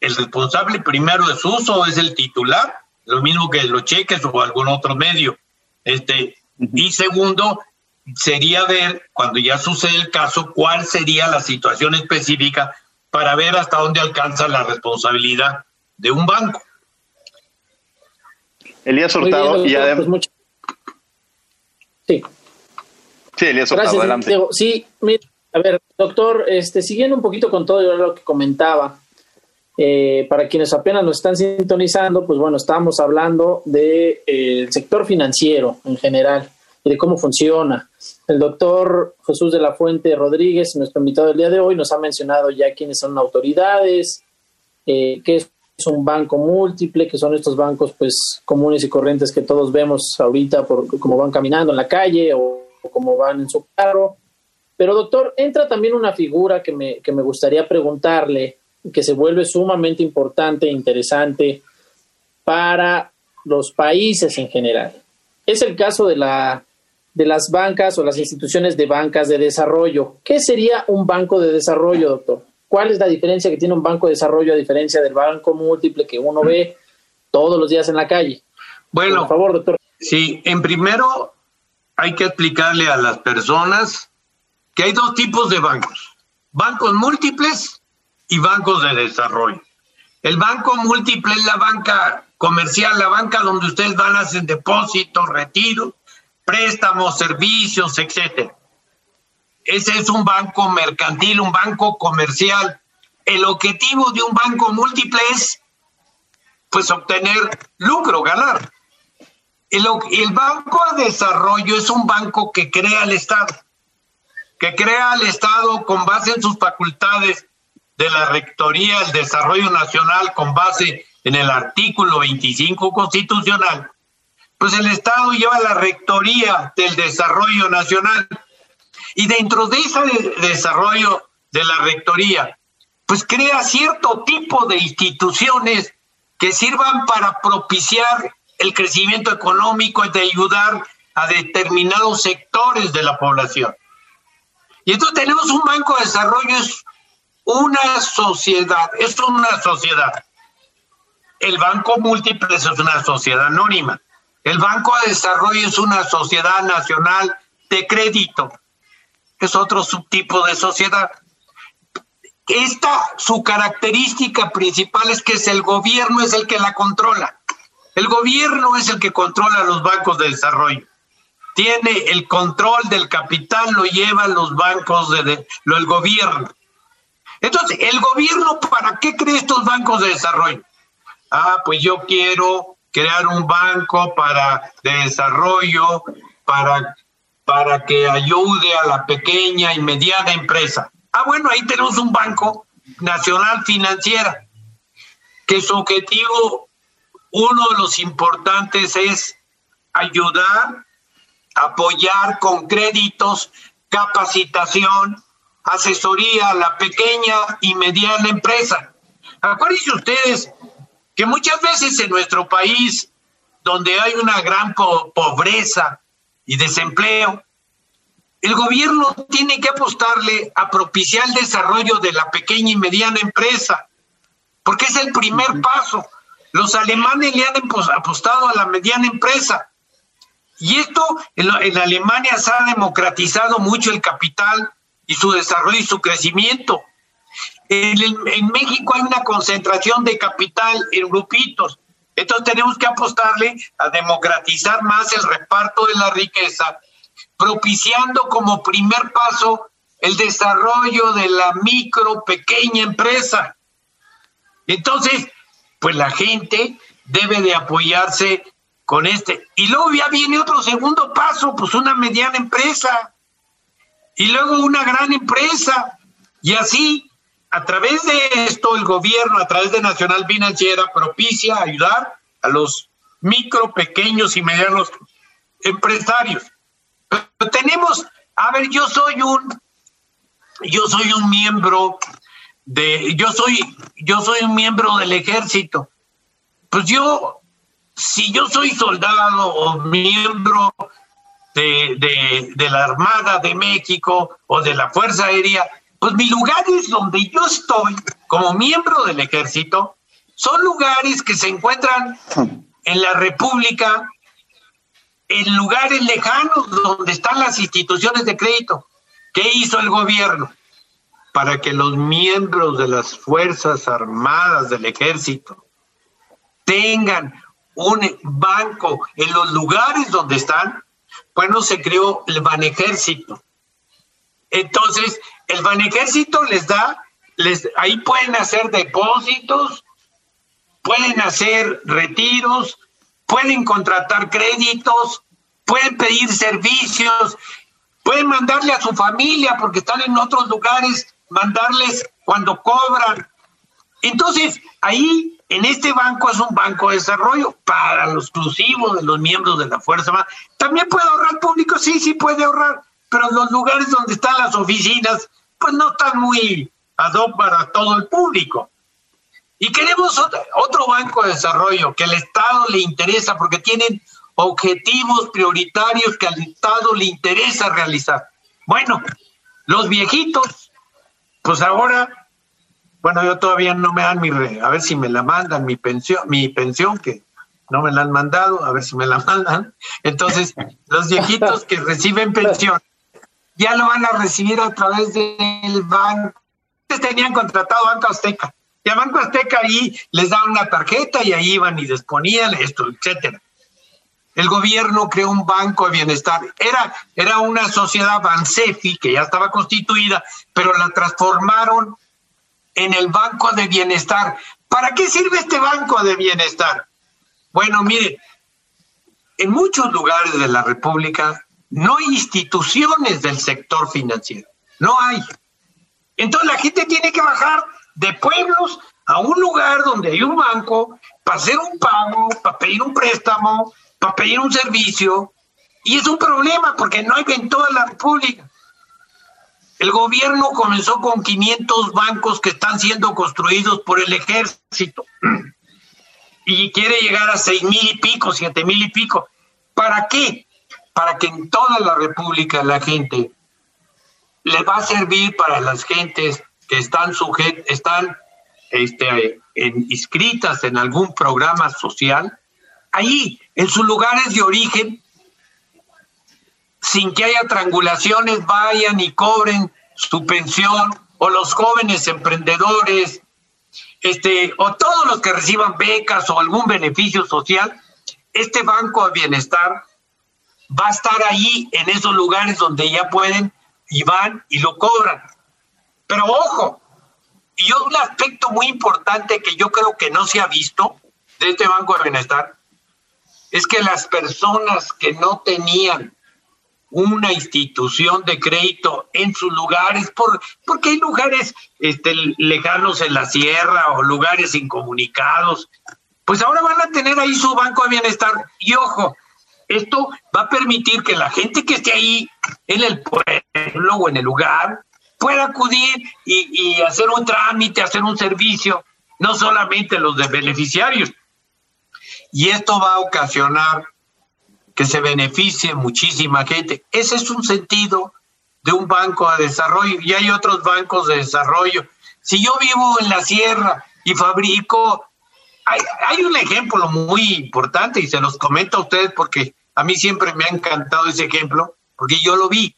[0.06, 4.42] el responsable primero de su uso es el titular, lo mismo que los cheques o
[4.42, 5.38] algún otro medio.
[5.84, 7.60] Este, Y segundo,
[8.16, 12.76] sería ver, cuando ya sucede el caso, cuál sería la situación específica
[13.10, 15.66] para ver hasta dónde alcanza la responsabilidad
[15.98, 16.62] de un banco.
[18.84, 20.30] Elías Hurtado, y además...
[22.08, 22.24] Sí.
[23.36, 24.28] Sí, Elías Gracias, adelante.
[24.28, 24.50] Diego.
[24.52, 29.00] Sí, mira, a ver, doctor, este, siguiendo un poquito con todo lo que comentaba,
[29.78, 35.06] eh, para quienes apenas nos están sintonizando, pues bueno, estamos hablando del de, eh, sector
[35.06, 36.50] financiero en general
[36.84, 37.90] y de cómo funciona.
[38.28, 42.00] El doctor Jesús de la Fuente Rodríguez, nuestro invitado del día de hoy, nos ha
[42.00, 44.24] mencionado ya quiénes son autoridades,
[44.86, 45.50] eh, qué es
[45.88, 50.66] un banco múltiple, que son estos bancos pues comunes y corrientes que todos vemos ahorita
[50.66, 54.16] por cómo van caminando en la calle o, o como van en su carro.
[54.78, 58.58] Pero doctor, entra también una figura que me, que me gustaría preguntarle,
[58.92, 61.62] que se vuelve sumamente importante e interesante
[62.44, 63.12] para
[63.46, 64.94] los países en general.
[65.46, 66.64] Es el caso de, la,
[67.14, 70.18] de las bancas o las instituciones de bancas de desarrollo.
[70.24, 72.46] ¿Qué sería un banco de desarrollo, doctor?
[72.68, 76.06] ¿Cuál es la diferencia que tiene un banco de desarrollo a diferencia del banco múltiple
[76.06, 76.78] que uno ve
[77.32, 78.42] todos los días en la calle?
[78.92, 79.78] Bueno, por favor, doctor.
[80.00, 81.34] Sí, en primero
[81.96, 84.10] hay que explicarle a las personas
[84.74, 86.16] que hay dos tipos de bancos,
[86.52, 87.82] bancos múltiples
[88.28, 89.62] y bancos de desarrollo.
[90.22, 95.30] El banco múltiple es la banca comercial, la banca donde ustedes van a hacer depósitos,
[95.30, 95.94] retiros,
[96.44, 98.56] préstamos, servicios, etcétera.
[99.64, 102.80] Ese es un banco mercantil, un banco comercial.
[103.24, 105.60] El objetivo de un banco múltiple es
[106.70, 108.72] pues obtener lucro, ganar.
[109.70, 113.54] El, Banco de Desarrollo es un banco que crea el Estado,
[114.60, 117.48] que crea el Estado con base en sus facultades
[117.98, 123.90] de la Rectoría del Desarrollo Nacional, con base en el artículo 25 constitucional.
[124.58, 128.28] Pues el Estado lleva la Rectoría del Desarrollo Nacional
[129.16, 130.00] y dentro de ese
[130.42, 132.58] desarrollo de la Rectoría,
[133.06, 135.94] pues crea cierto tipo de instituciones
[136.38, 143.18] que sirvan para propiciar el crecimiento económico y de ayudar a determinados sectores de la
[143.18, 143.74] población.
[144.84, 146.85] Y entonces tenemos un banco de desarrollo, es
[147.46, 150.26] una sociedad, es una sociedad.
[151.40, 154.02] El banco múltiple es una sociedad anónima.
[154.44, 157.38] El banco de desarrollo es una sociedad nacional
[157.70, 158.52] de crédito.
[159.40, 161.12] Es otro subtipo de sociedad.
[162.48, 167.40] Esta, su característica principal es que es el gobierno es el que la controla.
[167.96, 170.86] El gobierno es el que controla los bancos de desarrollo.
[171.56, 176.50] Tiene el control del capital, lo llevan los bancos de, de lo, el gobierno.
[177.42, 180.62] Entonces, ¿el gobierno para qué crea estos bancos de desarrollo?
[181.32, 186.04] Ah, pues yo quiero crear un banco para de desarrollo
[186.46, 186.96] para,
[187.44, 190.90] para que ayude a la pequeña y mediana empresa.
[191.12, 192.66] Ah, bueno, ahí tenemos un banco
[193.02, 194.48] nacional financiera,
[195.48, 196.70] que su objetivo
[197.32, 199.36] uno de los importantes es
[199.92, 200.86] ayudar,
[201.56, 203.52] apoyar con créditos,
[203.90, 205.22] capacitación,
[205.66, 208.94] asesoría a la pequeña y mediana empresa.
[209.42, 210.52] Acuérdense ustedes
[211.16, 213.12] que muchas veces en nuestro país,
[213.64, 216.00] donde hay una gran po pobreza
[216.46, 217.44] y desempleo,
[218.42, 223.88] el gobierno tiene que apostarle a propiciar el desarrollo de la pequeña y mediana empresa,
[224.62, 226.06] porque es el primer paso.
[226.52, 227.56] Los alemanes le han
[227.96, 229.68] apostado a la mediana empresa.
[230.60, 231.04] Y esto
[231.36, 234.75] en, en, Alemania se ha democratizado mucho el capital
[235.08, 236.84] y su desarrollo y su crecimiento.
[237.70, 241.80] En, el, en México hay una concentración de capital en grupitos.
[242.16, 246.80] Entonces tenemos que apostarle a democratizar más el reparto de la riqueza,
[247.38, 253.58] propiciando como primer paso el desarrollo de la micro, pequeña empresa.
[254.68, 255.28] Entonces,
[255.80, 258.44] pues la gente debe de apoyarse
[258.86, 259.48] con este.
[259.56, 263.15] Y luego ya viene otro segundo paso, pues una mediana empresa.
[264.16, 265.98] Y luego una gran empresa.
[266.42, 267.10] Y así,
[267.50, 272.90] a través de esto, el gobierno, a través de Nacional Financiera, propicia ayudar a los
[273.22, 274.92] micro, pequeños y medianos
[275.62, 276.44] empresarios.
[277.10, 279.60] Pero tenemos, a ver, yo soy un,
[280.62, 281.98] yo soy un miembro
[282.66, 283.58] de, yo soy,
[283.98, 285.90] yo soy un miembro del ejército.
[286.70, 287.42] Pues yo,
[287.96, 290.74] si yo soy soldado o miembro
[291.56, 295.66] de, la Armada de México o de la Fuerza Aérea,
[296.00, 297.96] pues mi lugar es donde yo estoy
[298.28, 299.96] como miembro del ejército,
[300.36, 302.20] son lugares que se encuentran
[302.84, 304.10] en la República,
[305.30, 308.86] en lugares lejanos donde están las instituciones de crédito.
[309.34, 310.52] ¿Qué hizo el gobierno?
[311.34, 315.66] Para que los miembros de las Fuerzas Armadas del Ejército
[316.66, 317.34] tengan
[317.76, 320.85] un banco en los lugares donde están,
[321.36, 323.44] bueno, se creó el Banejército.
[324.50, 327.04] Entonces, el Banejército les da,
[327.36, 329.84] les, ahí pueden hacer depósitos,
[330.82, 332.80] pueden hacer retiros,
[333.26, 335.24] pueden contratar créditos,
[335.66, 337.38] pueden pedir servicios,
[338.04, 343.28] pueden mandarle a su familia porque están en otros lugares, mandarles cuando cobran.
[344.06, 349.18] Entonces, ahí en este banco es un banco de desarrollo para lo exclusivo de los
[349.20, 350.28] miembros de la Fuerza Armada.
[350.58, 355.28] También puede ahorrar público, sí, sí puede ahorrar, pero los lugares donde están las oficinas,
[355.58, 358.70] pues no están muy ad hoc para todo el público.
[359.58, 364.04] Y queremos otro, banco de desarrollo que al Estado le interesa porque tienen
[364.36, 368.30] objetivos prioritarios que al Estado le interesa realizar.
[368.68, 369.02] Bueno,
[369.66, 370.72] los viejitos,
[371.42, 372.25] pues ahora,
[373.06, 376.28] bueno, yo todavía no me dan mi, a ver si me la mandan, mi pensión,
[376.28, 377.22] mi pensión, que
[377.70, 379.76] no me la han mandado, a ver si me la mandan.
[380.02, 380.56] Entonces,
[380.88, 382.80] los viejitos que reciben pensión
[383.58, 386.42] ya lo van a recibir a través del banco.
[386.90, 391.34] Ustedes tenían contratado Banco Azteca y a Banco Azteca ahí les daban una tarjeta y
[391.34, 393.40] ahí iban y disponían esto, etcétera.
[394.34, 396.42] El gobierno creó un banco de bienestar.
[396.58, 401.96] Era, era una sociedad Bansefi que ya estaba constituida, pero la transformaron
[402.76, 404.38] en el Banco de Bienestar.
[404.68, 406.88] ¿Para qué sirve este Banco de Bienestar?
[407.52, 408.20] Bueno, mire,
[409.38, 414.48] en muchos lugares de la República no hay instituciones del sector financiero.
[414.80, 415.24] No hay.
[416.18, 421.00] Entonces la gente tiene que bajar de pueblos a un lugar donde hay un banco
[421.24, 425.34] para hacer un pago, para pedir un préstamo, para pedir un servicio.
[425.84, 428.50] Y es un problema porque no hay en toda la República.
[429.80, 435.06] El gobierno comenzó con 500 bancos que están siendo construidos por el ejército
[436.46, 439.28] y quiere llegar a seis mil y pico, siete mil y pico.
[439.74, 440.48] ¿Para qué?
[440.94, 443.32] Para que en toda la República la gente
[444.44, 448.16] le va a servir para las gentes que están sujet, están
[448.70, 452.38] este, inscritas en algún programa social,
[452.92, 455.04] ahí, en sus lugares de origen,
[456.86, 463.22] sin que haya triangulaciones, vayan y cobren su pensión, o los jóvenes emprendedores,
[464.02, 467.82] este, o todos los que reciban becas o algún beneficio social,
[468.34, 469.84] este Banco de Bienestar
[470.70, 473.52] va a estar ahí en esos lugares donde ya pueden
[473.90, 475.24] y van y lo cobran.
[476.06, 476.82] Pero ojo,
[477.56, 480.98] y un aspecto muy importante que yo creo que no se ha visto
[481.40, 482.56] de este Banco de Bienestar
[483.50, 486.15] es que las personas que no tenían
[486.96, 493.26] una institución de crédito en sus lugares, por, porque hay lugares este, lejanos en la
[493.26, 495.70] sierra o lugares incomunicados,
[496.24, 498.32] pues ahora van a tener ahí su banco de bienestar.
[498.60, 499.14] Y ojo,
[499.68, 502.30] esto va a permitir que la gente que esté ahí
[502.66, 504.86] en el pueblo o en el lugar
[505.20, 508.86] pueda acudir y, hacer un trámite, hacer un servicio,
[509.20, 511.12] no solamente los de beneficiarios.
[512.32, 513.84] Y esto va a ocasionar
[514.76, 516.86] que se beneficie muchísima gente.
[516.92, 518.14] Ese es un sentido
[518.62, 521.88] de un banco de desarrollo y hay otros bancos de desarrollo.
[522.22, 525.06] Si yo vivo en la sierra y fabrico,
[525.66, 529.96] hay, hay un ejemplo muy importante y se los comento a ustedes porque a mí
[529.96, 532.76] siempre me ha encantado ese ejemplo, porque yo lo vi.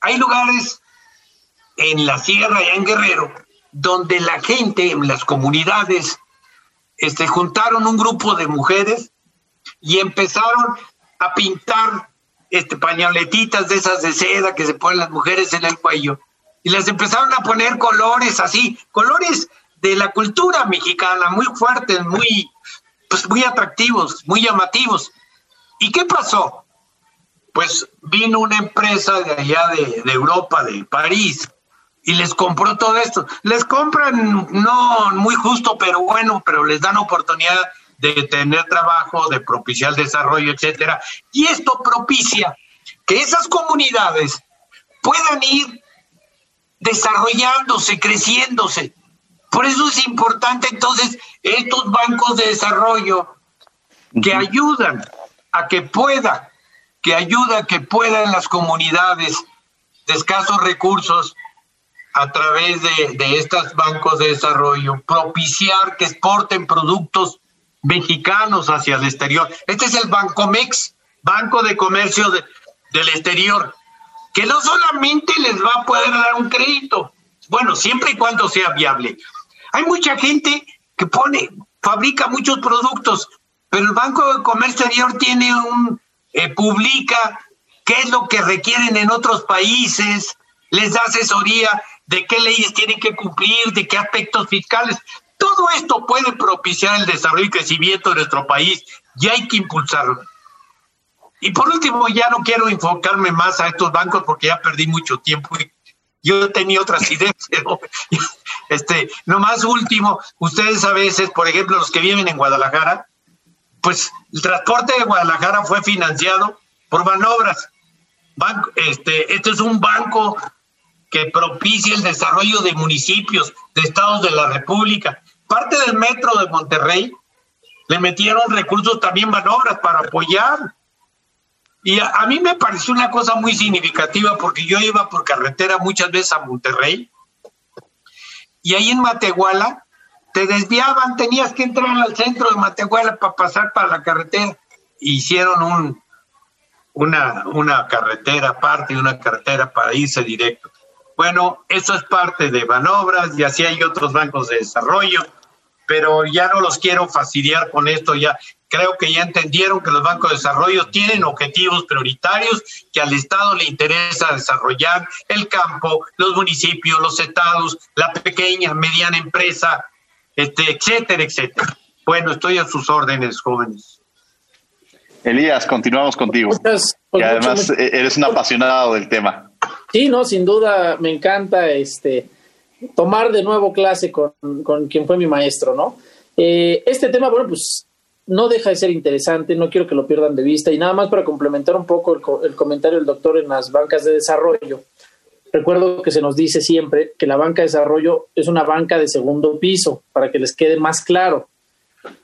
[0.00, 0.80] Hay lugares
[1.76, 3.32] en la sierra y en Guerrero,
[3.72, 6.18] donde la gente, en las comunidades,
[6.96, 9.12] este, juntaron un grupo de mujeres
[9.80, 10.76] y empezaron
[11.22, 12.10] a pintar
[12.50, 16.20] este, pañoletitas de esas de seda que se ponen las mujeres en el cuello.
[16.62, 22.50] Y les empezaron a poner colores así, colores de la cultura mexicana, muy fuertes, muy,
[23.08, 25.10] pues, muy atractivos, muy llamativos.
[25.80, 26.64] ¿Y qué pasó?
[27.52, 31.48] Pues vino una empresa de allá de, de Europa, de París,
[32.04, 33.26] y les compró todo esto.
[33.42, 37.70] Les compran no muy justo, pero bueno, pero les dan oportunidad
[38.02, 41.00] de tener trabajo, de propiciar desarrollo, etcétera.
[41.30, 42.56] Y esto propicia
[43.06, 44.42] que esas comunidades
[45.02, 45.80] puedan ir
[46.80, 48.92] desarrollándose, creciéndose.
[49.52, 53.36] Por eso es importante entonces estos bancos de desarrollo
[54.20, 55.04] que ayudan
[55.52, 56.50] a que pueda,
[57.02, 59.36] que ayuda a que puedan las comunidades
[60.08, 61.36] de escasos recursos
[62.14, 67.41] a través de, de estos bancos de desarrollo, propiciar que exporten productos
[67.82, 69.48] mexicanos hacia el exterior.
[69.66, 73.74] Este es el Bancomex, Banco de Comercio del Exterior,
[74.34, 77.12] que no solamente les va a poder dar un crédito,
[77.48, 79.18] bueno, siempre y cuando sea viable.
[79.72, 80.64] Hay mucha gente
[80.96, 81.50] que pone,
[81.82, 83.28] fabrica muchos productos,
[83.68, 86.00] pero el Banco de Comercio Exterior tiene un,
[86.32, 87.40] eh, publica
[87.84, 90.36] qué es lo que requieren en otros países,
[90.70, 94.98] les da asesoría de qué leyes tienen que cumplir, de qué aspectos fiscales.
[95.42, 98.84] Todo esto puede propiciar el desarrollo y crecimiento de nuestro país
[99.16, 100.20] y hay que impulsarlo.
[101.40, 105.18] Y por último, ya no quiero enfocarme más a estos bancos porque ya perdí mucho
[105.18, 105.58] tiempo.
[106.22, 107.80] Yo tenía otras ideas, pero
[108.68, 113.08] este, más último, ustedes a veces, por ejemplo, los que viven en Guadalajara,
[113.80, 117.68] pues el transporte de Guadalajara fue financiado por Banobras.
[118.36, 120.36] Banco, este, este es un banco
[121.10, 125.20] que propicia el desarrollo de municipios, de estados de la República.
[125.52, 127.12] Parte del metro de Monterrey
[127.88, 130.74] le metieron recursos también Banobras para apoyar.
[131.84, 136.10] Y a, mí me pareció una cosa muy significativa porque yo iba por carretera muchas
[136.10, 137.10] veces a Monterrey
[138.62, 139.84] y ahí en Matehuala
[140.32, 144.56] te desviaban, tenías que entrar al centro de Matehuala para pasar para la carretera.
[145.00, 146.02] Hicieron un,
[146.94, 150.70] una, una carretera aparte y una carretera para irse directo.
[151.14, 155.20] Bueno, eso es parte de Banobras y así hay otros bancos de desarrollo,
[155.92, 160.02] pero ya no los quiero fastidiar con esto, ya creo que ya entendieron que los
[160.02, 166.34] bancos de desarrollo tienen objetivos prioritarios que al Estado le interesa desarrollar el campo, los
[166.34, 169.84] municipios, los estados, la pequeña, mediana empresa,
[170.34, 171.76] este, etcétera, etcétera.
[172.06, 174.00] Bueno, estoy a sus órdenes, jóvenes.
[175.24, 176.52] Elías, continuamos contigo.
[176.52, 179.50] Muchas, que además eres un apasionado del tema.
[179.92, 182.30] Sí, no, sin duda me encanta este
[182.94, 185.96] tomar de nuevo clase con, con quien fue mi maestro, ¿no?
[186.36, 187.86] Eh, este tema, bueno, pues
[188.26, 190.72] no deja de ser interesante, no quiero que lo pierdan de vista.
[190.72, 194.04] Y nada más para complementar un poco el, el comentario del doctor en las bancas
[194.04, 194.80] de desarrollo.
[195.52, 199.06] Recuerdo que se nos dice siempre que la banca de desarrollo es una banca de
[199.06, 201.48] segundo piso, para que les quede más claro.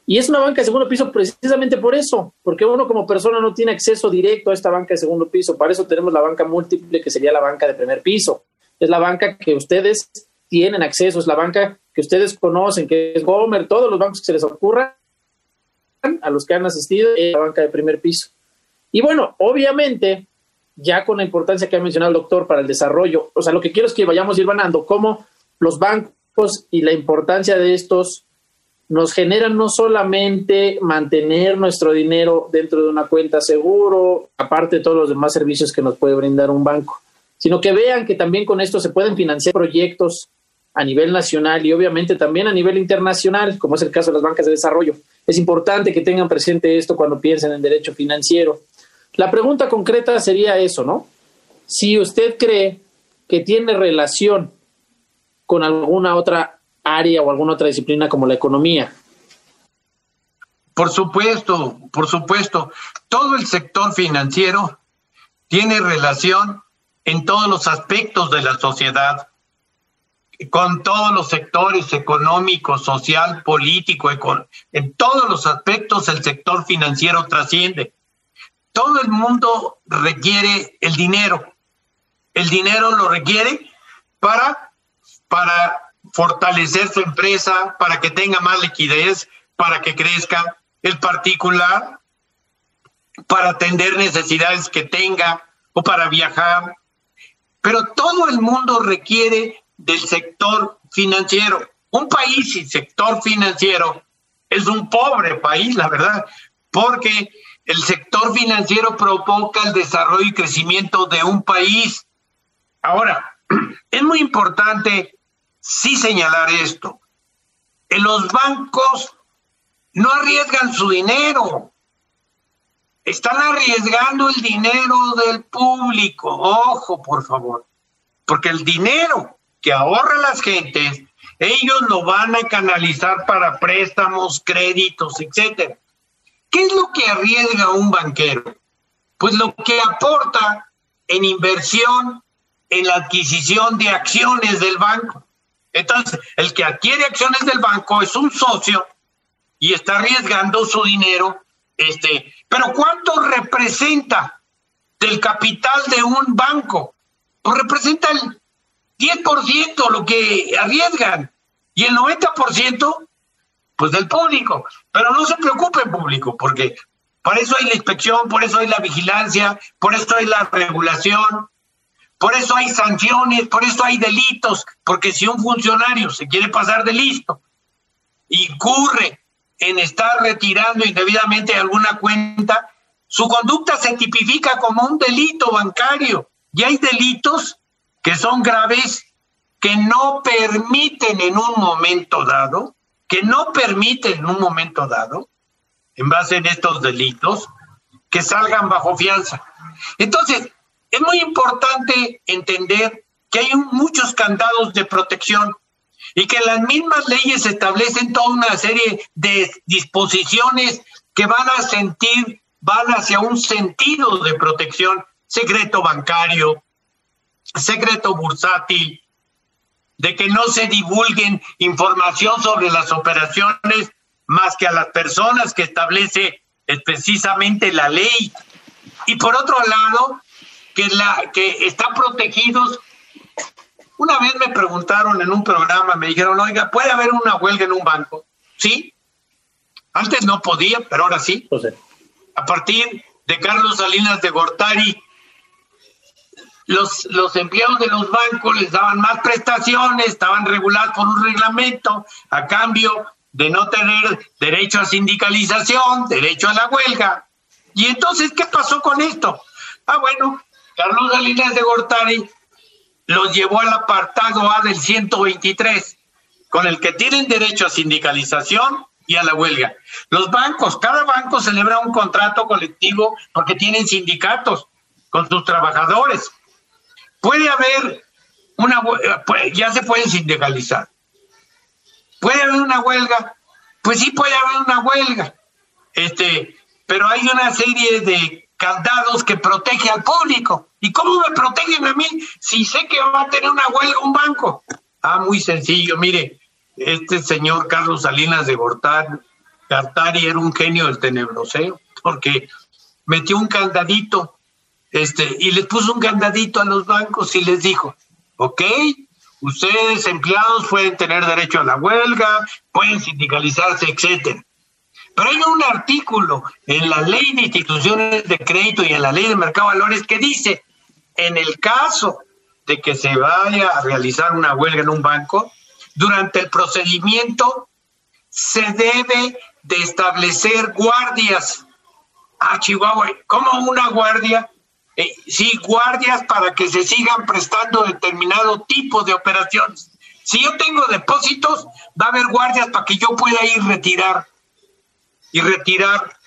[0.07, 3.53] Y es una banca de segundo piso precisamente por eso, porque uno como persona no
[3.53, 5.57] tiene acceso directo a esta banca de segundo piso.
[5.59, 8.45] Para eso tenemos la banca múltiple, que sería la banca de primer piso.
[8.81, 10.11] Es la banca que ustedes
[10.49, 14.27] tienen acceso, es la banca que ustedes conocen, que es Gomer, todos los bancos que
[14.27, 14.93] se les ocurran,
[16.23, 18.31] a los que han asistido, es la banca de primer piso.
[18.93, 20.27] Y bueno, obviamente,
[20.77, 23.61] ya con la importancia que ha mencionado el doctor para el desarrollo, o sea, lo
[23.61, 25.27] que quiero es que vayamos ir ganando cómo
[25.59, 28.25] los bancos y la importancia de estos
[28.89, 34.97] nos generan no solamente mantener nuestro dinero dentro de una cuenta seguro, aparte de todos
[34.97, 36.99] los demás servicios que nos puede brindar un banco,
[37.37, 40.31] sino que vean que también con esto se pueden financiar proyectos
[40.79, 44.23] a nivel nacional y obviamente también a nivel internacional, como es el caso de las
[44.23, 44.95] bancas de desarrollo.
[45.27, 48.61] Es importante que tengan presente esto cuando piensen en derecho financiero.
[49.15, 51.09] La pregunta concreta sería eso, ¿no?
[51.67, 52.79] Si usted cree
[53.27, 54.53] que tiene relación
[55.47, 58.93] con alguna otra área o alguna otra disciplina como la economía.
[60.75, 62.71] Por supuesto, por supuesto.
[63.09, 64.79] Todo el sector financiero
[65.49, 66.63] tiene relación
[67.05, 69.27] en todos los aspectos de la sociedad,
[70.47, 74.11] con todos los sectores económico, social, político,
[74.73, 77.93] en todos los aspectos el sector financiero trasciende.
[78.73, 81.55] Todo el mundo requiere el dinero.
[82.35, 83.69] El dinero lo requiere
[84.21, 84.71] para,
[85.27, 91.99] para fortalecer su empresa para que tenga más liquidez, para que crezca el particular,
[93.27, 96.77] para atender necesidades que tenga o para viajar.
[97.61, 101.71] Pero todo el mundo requiere del sector financiero.
[101.91, 104.03] Un país sin sector financiero
[104.51, 106.25] es un pobre país, la verdad,
[106.71, 107.31] porque
[107.65, 112.07] el sector financiero provoca el desarrollo y crecimiento de un país.
[112.83, 113.39] Ahora,
[113.91, 115.19] es muy importante
[115.61, 117.01] sí señalar esto.
[117.89, 119.15] En los bancos
[119.95, 121.73] no arriesgan su dinero,
[123.05, 126.31] están arriesgando el dinero del público.
[126.31, 127.67] Ojo, por favor,
[128.27, 129.38] porque el dinero
[129.69, 131.03] que ahorran las gentes,
[131.39, 135.77] ellos lo van a canalizar para préstamos, créditos, etcétera.
[136.51, 138.57] ¿Qué es lo que arriesga un banquero?
[139.19, 140.71] Pues lo que aporta
[141.07, 142.23] en inversión
[142.71, 145.23] en la adquisición de acciones del banco.
[145.75, 148.87] Entonces, el que adquiere acciones del banco es un socio
[149.59, 151.43] y está arriesgando su dinero.
[151.77, 154.41] Este, pero ¿cuánto representa
[154.99, 156.95] del capital de un banco?
[157.43, 158.38] Pues representa el
[158.99, 161.31] 10% lo que arriesgan
[161.75, 163.09] y el 90%
[163.77, 164.65] pues del público.
[164.91, 166.75] Pero no se preocupen público, porque
[167.23, 171.49] por eso hay la inspección, por eso hay la vigilancia, por eso hay la regulación,
[172.19, 176.83] por eso hay sanciones, por eso hay delitos, porque si un funcionario se quiere pasar
[176.85, 177.41] de listo
[178.29, 178.49] y
[179.59, 182.69] en estar retirando indebidamente alguna cuenta,
[183.07, 187.59] su conducta se tipifica como un delito bancario y hay delitos
[188.09, 189.05] que son graves
[189.61, 192.75] que no permiten en un momento dado,
[193.07, 195.29] que no permiten en un momento dado,
[195.95, 197.51] en base en estos delitos,
[198.09, 199.45] que salgan bajo fianza.
[199.99, 200.51] Entonces,
[200.91, 205.55] es muy importante entender que hay muchos candados de protección
[206.15, 210.81] y que las mismas leyes establecen toda una serie de disposiciones
[211.13, 216.65] que van a sentir, van hacia un sentido de protección, secreto bancario,
[217.61, 219.03] secreto bursátil,
[219.97, 223.93] de que no se divulguen información sobre las operaciones
[224.27, 226.43] más que a las personas que establece
[226.85, 228.33] precisamente la ley.
[229.07, 230.21] Y por otro lado,
[230.79, 232.79] que, la, que están protegidos.
[233.97, 237.73] Una vez me preguntaron en un programa, me dijeron, oiga, ¿puede haber una huelga en
[237.73, 238.27] un banco?
[238.57, 238.95] Sí.
[239.93, 241.49] Antes no podía, pero ahora sí.
[242.37, 245.03] A partir de Carlos Salinas de Gortari,
[246.69, 252.05] los, los empleados de los bancos les daban más prestaciones, estaban regulados por un reglamento,
[252.29, 257.27] a cambio de no tener derecho a sindicalización, derecho a la huelga.
[257.73, 259.41] Y entonces, ¿qué pasó con esto?
[259.87, 260.43] Ah, bueno,
[260.77, 262.31] Carlos Salinas de Gortari
[263.07, 265.97] los llevó al apartado A del 123,
[266.51, 269.75] con el que tienen derecho a sindicalización y a la huelga.
[270.11, 274.69] Los bancos, cada banco celebra un contrato colectivo porque tienen sindicatos
[275.09, 276.31] con sus trabajadores.
[277.21, 278.05] Puede haber
[278.57, 278.83] una
[279.27, 280.89] pues, ya se pueden sindicalizar.
[282.21, 283.37] ¿Puede haber una huelga?
[283.83, 285.35] Pues sí puede haber una huelga.
[285.95, 286.57] Este,
[286.87, 290.69] pero hay una serie de candados que protege al público.
[290.81, 292.07] ¿Y cómo me protegen a mí
[292.41, 294.63] si sé que va a tener una huelga un banco?
[295.03, 296.41] Ah, muy sencillo, mire,
[296.77, 302.49] este señor Carlos Salinas de Gortari, era un genio del tenebroseo, porque
[303.07, 304.38] metió un candadito,
[304.91, 307.95] este, y les puso un candadito a los bancos y les dijo,
[308.37, 308.63] ok,
[309.41, 314.45] Ustedes, empleados, pueden tener derecho a la huelga, pueden sindicalizarse, etcétera.
[315.15, 319.29] Pero hay un artículo en la ley de instituciones de crédito y en la ley
[319.29, 320.65] de mercado de valores que dice,
[321.15, 322.19] en el caso
[322.67, 325.53] de que se vaya a realizar una huelga en un banco,
[325.95, 327.69] durante el procedimiento
[328.29, 331.65] se debe de establecer guardias.
[332.41, 334.51] Ah, Chihuahua, ¿cómo una guardia?
[334.99, 339.93] Eh, sí, guardias para que se sigan prestando determinado tipo de operaciones.
[340.25, 341.67] Si yo tengo depósitos,
[342.01, 344.27] va a haber guardias para que yo pueda ir retirar
[345.31, 346.19] y retirar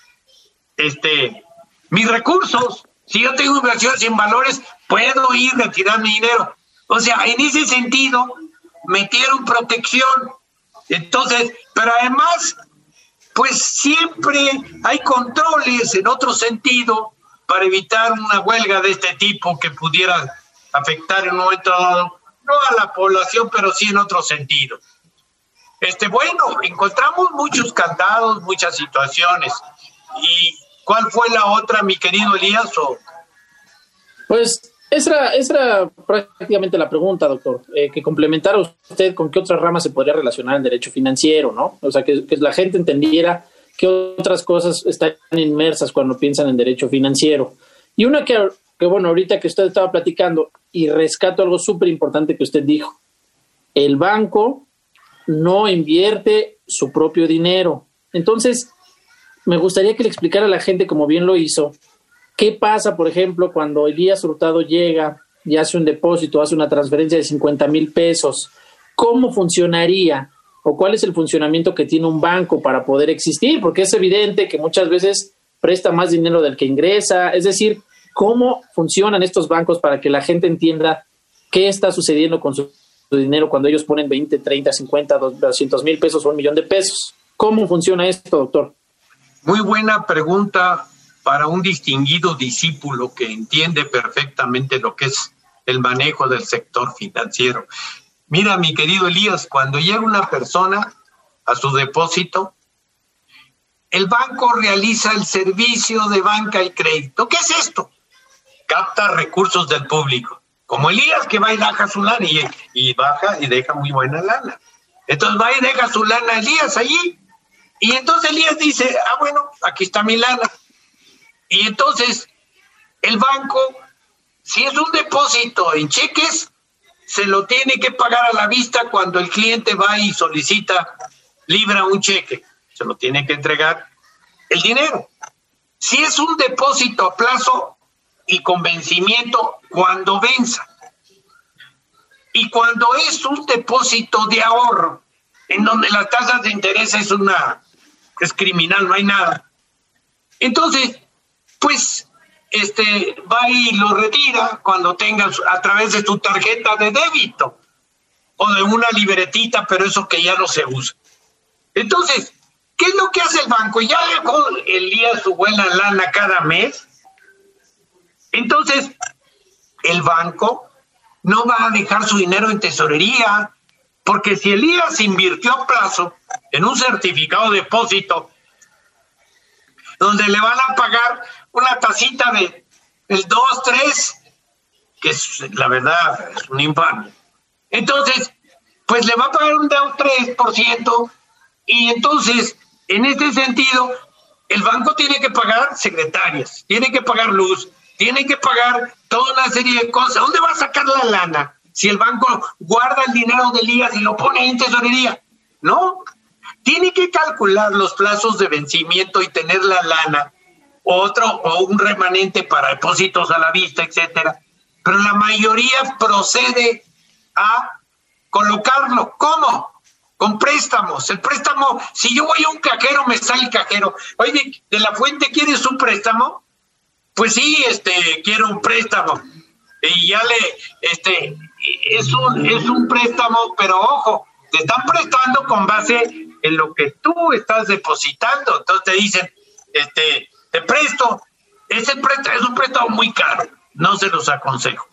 [0.78, 1.44] este
[1.90, 2.88] mis recursos.
[3.06, 6.56] Si yo tengo inversiones sin valores, puedo ir retirar mi dinero.
[6.88, 8.26] O sea, en ese sentido,
[8.86, 10.32] metieron protección.
[10.88, 12.56] Entonces, pero además,
[13.36, 14.50] pues siempre
[14.86, 17.14] hay controles en otro sentido
[17.52, 20.38] para evitar una huelga de este tipo que pudiera
[20.72, 24.80] afectar en un momento dado, no a la población, pero sí en otro sentido.
[25.82, 29.52] Este, bueno, encontramos muchos candados, muchas situaciones.
[30.24, 32.72] ¿Y cuál fue la otra, mi querido Elías?
[34.30, 39.82] Pues esa era, prácticamente la pregunta, doctor, eh, que complementara usted con qué otra rama
[39.82, 41.80] se podría relacionar el derecho financiero, ¿no?
[41.82, 43.46] O sea, que, que la gente entendiera
[43.82, 47.56] qué otras cosas están inmersas cuando piensan en derecho financiero.
[47.96, 48.38] Y una que,
[48.86, 53.02] bueno, ahorita que usted estaba platicando y rescato algo súper importante que usted dijo,
[53.74, 54.68] el banco
[55.26, 57.88] no invierte su propio dinero.
[58.14, 58.70] Entonces,
[59.48, 61.72] me gustaría que le explicara a la gente, como bien lo hizo,
[62.38, 67.18] qué pasa, por ejemplo, cuando Elías Hurtado llega y hace un depósito, hace una transferencia
[67.18, 68.52] de 50 mil pesos.
[68.94, 70.30] ¿Cómo funcionaría?
[70.64, 74.48] O cuál es el funcionamiento que tiene un banco para poder existir, porque es evidente
[74.48, 77.82] que muchas veces presta más dinero del que ingresa, es decir,
[78.14, 81.06] cómo funcionan estos bancos para que la gente entienda
[81.52, 82.72] qué está sucediendo con su,
[83.12, 87.14] dinero cuando ellos ponen 20, 30, 50, 200 mil pesos o un millón de pesos.
[87.36, 88.74] ¿Cómo funciona esto, doctor?
[89.44, 90.86] Muy buena pregunta
[91.24, 95.34] para un distinguido discípulo que entiende perfectamente lo que es
[95.66, 97.68] el manejo del sector financiero.
[98.32, 100.94] Mira, mi querido Elías, cuando llega una persona
[101.46, 102.56] a su depósito,
[103.90, 107.28] el banco realiza el servicio de banca y crédito.
[107.28, 107.92] ¿Qué es esto?
[108.70, 110.42] Capta recursos del público.
[110.66, 112.26] Como Elías que va y deja su lana
[112.74, 114.58] y, baja y deja muy buena lana.
[115.08, 117.20] Entonces va y deja su lana Elías allí.
[117.82, 120.50] Y entonces Elías dice, ah, bueno, aquí está mi lana.
[121.50, 122.30] Y entonces
[123.02, 123.60] el banco,
[124.42, 126.51] si es un depósito en cheques,
[127.12, 130.96] se lo tiene que pagar a la vista cuando el cliente va y solicita,
[131.48, 132.42] libra un cheque,
[132.74, 133.86] se lo tiene que entregar
[134.48, 135.10] el dinero.
[135.78, 137.78] si es un depósito a plazo
[138.28, 140.66] y con vencimiento cuando venza.
[142.32, 145.04] Y cuando es un depósito de ahorro,
[145.50, 147.62] en donde las tasas de interés es una
[148.22, 149.52] es criminal, no hay nada.
[150.40, 150.98] Entonces,
[151.60, 152.08] pues
[152.52, 157.58] este va y lo retira cuando tenga a través de su tarjeta de débito
[158.36, 160.96] o de una libretita, pero eso que ya no se usa.
[161.74, 162.34] Entonces,
[162.76, 163.80] ¿qué es lo que hace el banco?
[163.82, 166.88] Ya dejó el día su buena lana cada mes.
[168.34, 168.92] Entonces,
[169.84, 170.70] el banco
[171.24, 173.52] no va a dejar su dinero en tesorería,
[174.04, 176.16] porque si Elías invirtió a plazo
[176.52, 178.30] en un certificado de depósito,
[180.00, 181.22] donde le van a pagar
[181.52, 182.66] una tacita de
[183.08, 184.16] el 2, 3,
[185.02, 187.12] que es la verdad, es un infame.
[187.70, 188.32] Entonces,
[188.86, 191.12] pues le va a pagar un 2, 3%,
[191.66, 192.56] y entonces,
[192.88, 193.92] en este sentido,
[194.50, 199.50] el banco tiene que pagar secretarias, tiene que pagar luz, tiene que pagar toda una
[199.50, 200.16] serie de cosas.
[200.16, 201.60] ¿Dónde va a sacar la lana?
[201.72, 205.22] Si el banco guarda el dinero del IAS y lo pone en tesorería.
[205.62, 206.04] No,
[206.64, 210.34] tiene que calcular los plazos de vencimiento y tener la lana,
[210.84, 214.40] otro o un remanente para depósitos a la vista, etcétera.
[214.84, 216.84] Pero la mayoría procede
[217.36, 217.80] a
[218.30, 219.16] colocarlo.
[219.18, 219.72] ¿Cómo?
[220.18, 221.10] Con préstamos.
[221.10, 223.96] El préstamo, si yo voy a un cajero, me sale el cajero.
[224.18, 226.42] Oye, de la fuente, ¿quieres un préstamo?
[227.14, 229.22] pues sí, este, quiero un préstamo.
[229.82, 230.36] Y ya le,
[230.82, 231.38] este,
[231.90, 236.02] es un, es un préstamo, pero ojo, te están prestando con base
[236.42, 238.60] en lo que tú estás depositando.
[238.60, 239.34] Entonces te dicen,
[239.74, 241.22] este, te presto,
[241.70, 244.88] ese préstamo es un préstamo muy caro, no se los aconsejo.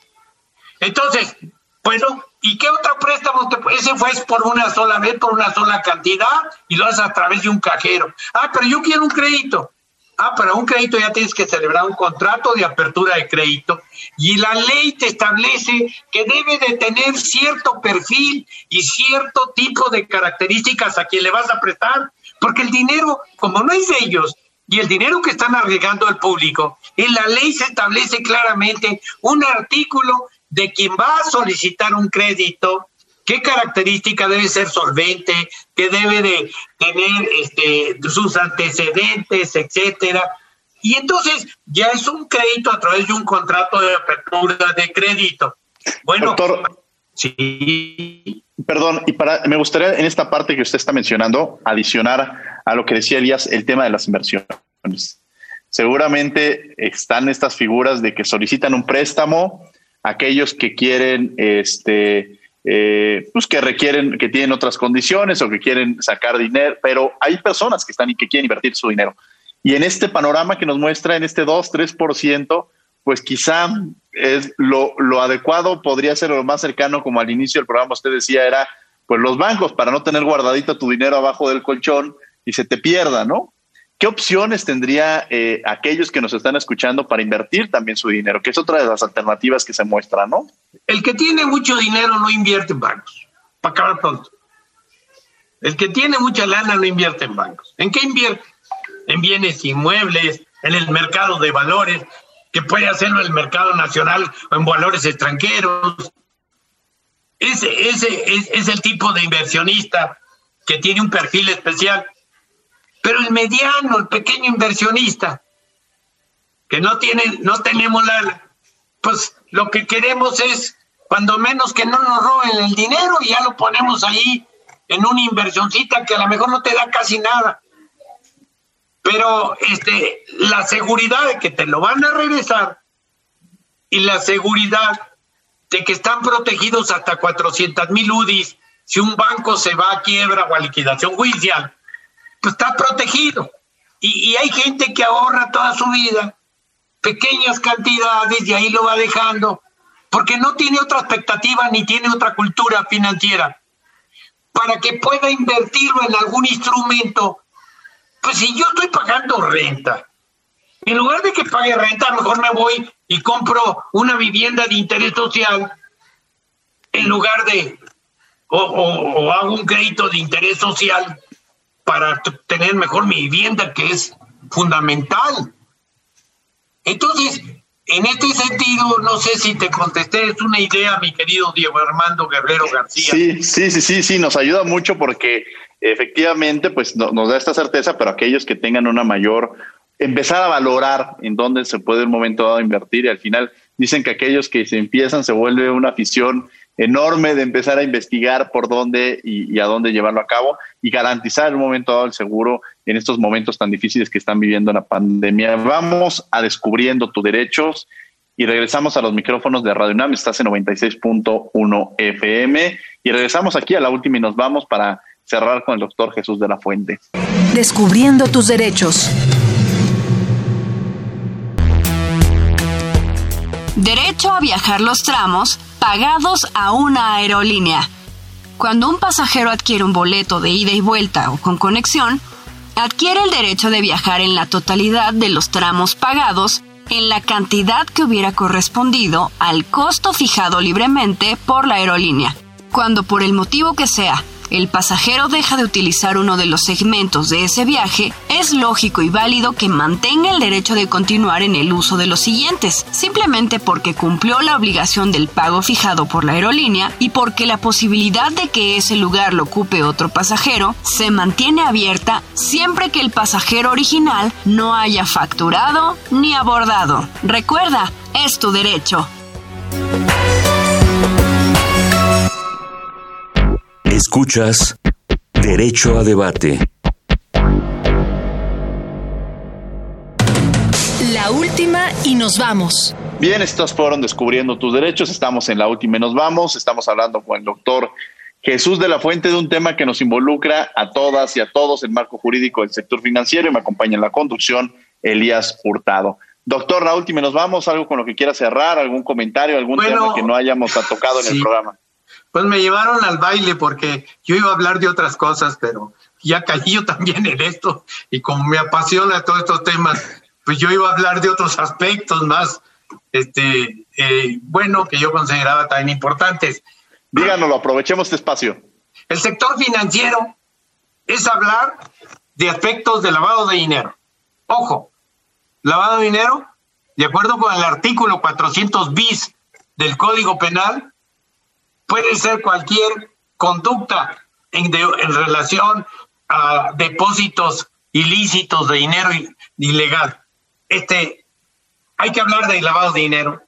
[0.81, 1.37] Entonces,
[1.83, 3.49] bueno, ¿y qué otro préstamo?
[3.49, 7.13] Te, ese fue por una sola vez, por una sola cantidad, y lo haces a
[7.13, 8.15] través de un cajero.
[8.35, 9.73] Ah, pero yo quiero un crédito.
[10.21, 13.81] Ah, para un crédito ya tienes que celebrar un contrato de apertura de crédito
[14.17, 20.09] y la ley te establece que debe de tener cierto perfil y cierto tipo de
[20.09, 24.35] características a quien le vas a prestar, porque el dinero, como no es de ellos,
[24.69, 29.43] y el dinero que están arriesgando al público, en la ley se establece claramente un
[29.43, 32.89] artículo de quien va a solicitar un crédito
[33.29, 35.35] qué característica debe ser solvente,
[35.75, 40.35] qué debe de tener este, sus antecedentes, etcétera.
[40.81, 45.59] Y entonces ya es un crédito a través de un contrato de apertura de crédito.
[46.05, 48.43] Bueno, Doctor, sí.
[48.67, 52.85] Perdón, y para, me gustaría en esta parte que usted está mencionando adicionar a lo
[52.85, 55.23] que decía Elías el tema de las inversiones.
[55.71, 59.71] Seguramente están estas figuras de que solicitan un préstamo,
[60.03, 66.03] aquellos que quieren este, eh, pues que requieren, que tienen otras condiciones o que quieren
[66.03, 69.15] sacar dinero, pero hay personas que están y que quieren invertir su dinero.
[69.63, 72.67] Y en este panorama que nos muestra, en este 2, 3%,
[73.05, 73.69] pues quizá
[74.13, 78.11] es lo, lo adecuado, podría ser lo más cercano, como al inicio del programa usted
[78.11, 78.69] decía, era
[79.07, 82.77] pues los bancos para no tener guardadito tu dinero abajo del colchón y se te
[82.77, 83.55] pierda, ¿no?
[83.99, 88.41] ¿Qué opciones tendría eh, aquellos que nos están escuchando para invertir también su dinero?
[88.41, 90.47] Que es otra de las alternativas que se muestra, ¿no?
[90.87, 93.27] El que tiene mucho dinero no invierte en bancos,
[93.61, 94.31] para acabar pronto.
[95.61, 97.75] El que tiene mucha lana no invierte en bancos.
[97.77, 98.45] ¿En qué invierte?
[99.09, 102.03] En bienes inmuebles, en el mercado de valores,
[102.53, 106.13] que puede hacerlo el mercado nacional o en valores extranjeros.
[107.39, 110.19] Ese, ese es, es el tipo de inversionista
[110.67, 112.07] que tiene un perfil especial
[113.03, 115.43] pero el mediano, el pequeño inversionista,
[116.69, 118.43] que no tiene, no tenemos la,
[119.01, 120.77] pues lo que queremos es,
[121.09, 124.47] cuando menos que no nos roben el dinero y ya lo ponemos ahí
[124.89, 127.63] en una inversioncita que a lo mejor no te da casi nada.
[129.03, 132.81] Pero este, la seguridad de que te lo van a regresar
[133.91, 135.01] y la seguridad
[135.71, 140.45] de que están protegidos hasta 400 mil UDIs si un banco se va a quiebra
[140.45, 141.77] o a liquidación judicial,
[142.41, 143.51] pues está protegido.
[144.01, 146.39] Y, hay gente que ahorra toda su vida,
[147.03, 149.63] pequeñas cantidades, y ahí lo va dejando,
[150.09, 153.61] porque no tiene otra expectativa ni tiene otra cultura financiera.
[154.53, 157.41] Para que pueda invertirlo en algún instrumento,
[158.23, 160.07] pues si yo estoy pagando renta,
[160.83, 165.13] en lugar de que pague renta, mejor me voy y compro una vivienda de interés
[165.15, 165.73] social
[166.93, 167.79] en lugar de,
[168.49, 171.19] o hago un crédito de interés social
[171.85, 174.15] para tener mejor mi vivienda, que es
[174.51, 175.55] fundamental.
[176.85, 177.43] Entonces,
[177.87, 182.29] en este sentido, no sé si te contesté, es una idea, mi querido Diego Armando
[182.29, 183.11] Guerrero García.
[183.11, 185.45] Sí, sí, sí, sí, sí, nos ayuda mucho porque
[185.81, 189.57] efectivamente, pues nos da esta certeza, pero aquellos que tengan una mayor
[189.99, 194.03] empezar a valorar en dónde se puede un momento dado invertir y al final dicen
[194.03, 198.69] que aquellos que se empiezan se vuelve una afición enorme de empezar a investigar por
[198.69, 202.63] dónde y, a dónde llevarlo a cabo y garantizar en un momento dado el seguro
[202.87, 205.57] en estos momentos tan difíciles que están viviendo la pandemia.
[205.57, 207.89] Vamos a descubriendo tus derechos
[208.37, 210.13] y regresamos a los micrófonos de Radio UNAM.
[210.13, 215.63] Estás en 96.1 FM y regresamos aquí a la última y nos vamos para cerrar
[215.65, 217.01] con el doctor Jesús de la Fuente.
[217.55, 219.11] Descubriendo tus derechos.
[223.77, 227.89] Derecho a viajar los tramos pagados a una aerolínea.
[228.57, 232.21] Cuando un pasajero adquiere un boleto de ida y vuelta o con conexión,
[232.75, 237.87] adquiere el derecho de viajar en la totalidad de los tramos pagados en la cantidad
[237.87, 242.35] que hubiera correspondido al costo fijado libremente por la aerolínea.
[242.73, 247.29] Cuando por el motivo que sea el pasajero deja de utilizar uno de los segmentos
[247.29, 251.73] de ese viaje, es lógico y válido que mantenga el derecho de continuar en el
[251.73, 256.93] uso de los siguientes, simplemente porque cumplió la obligación del pago fijado por la aerolínea
[256.99, 262.23] y porque la posibilidad de que ese lugar lo ocupe otro pasajero se mantiene abierta
[262.35, 267.09] siempre que el pasajero original no haya facturado ni abordado.
[267.23, 269.07] Recuerda, es tu derecho.
[273.99, 274.79] Escuchas
[275.33, 276.57] Derecho a Debate.
[281.13, 282.95] La última y nos vamos.
[283.19, 285.11] Bien, estos fueron Descubriendo tus Derechos.
[285.11, 286.55] Estamos en la última y nos vamos.
[286.55, 287.91] Estamos hablando con el doctor
[288.41, 291.83] Jesús de la Fuente de un tema que nos involucra a todas y a todos,
[291.83, 293.49] el marco jurídico del sector financiero.
[293.49, 294.73] Y me acompaña en la conducción
[295.03, 296.19] Elías Hurtado.
[296.45, 297.67] Doctor, la última y nos vamos.
[297.67, 298.79] ¿Algo con lo que quiera cerrar?
[298.79, 299.59] ¿Algún comentario?
[299.59, 301.77] ¿Algún tema que no hayamos tocado en el programa?
[302.31, 305.93] Pues me llevaron al baile porque yo iba a hablar de otras cosas, pero
[306.23, 310.71] ya caí yo también en esto y como me apasiona todos estos temas, pues yo
[310.71, 312.63] iba a hablar de otros aspectos más,
[313.13, 316.63] este, eh, bueno, que yo consideraba tan importantes.
[317.11, 318.63] Díganoslo, aprovechemos este espacio.
[319.09, 320.37] El sector financiero
[321.07, 321.79] es hablar
[322.35, 323.97] de aspectos de lavado de dinero.
[324.47, 324.91] Ojo,
[325.63, 326.47] lavado de dinero,
[326.97, 329.35] de acuerdo con el artículo 400 bis
[329.77, 330.93] del Código Penal,
[331.89, 334.17] puede ser cualquier conducta
[334.53, 335.85] en, relación
[336.29, 339.11] a depósitos ilícitos de dinero
[339.57, 340.21] ilegal.
[340.69, 341.25] Este,
[341.97, 343.43] hay que hablar de lavado de dinero,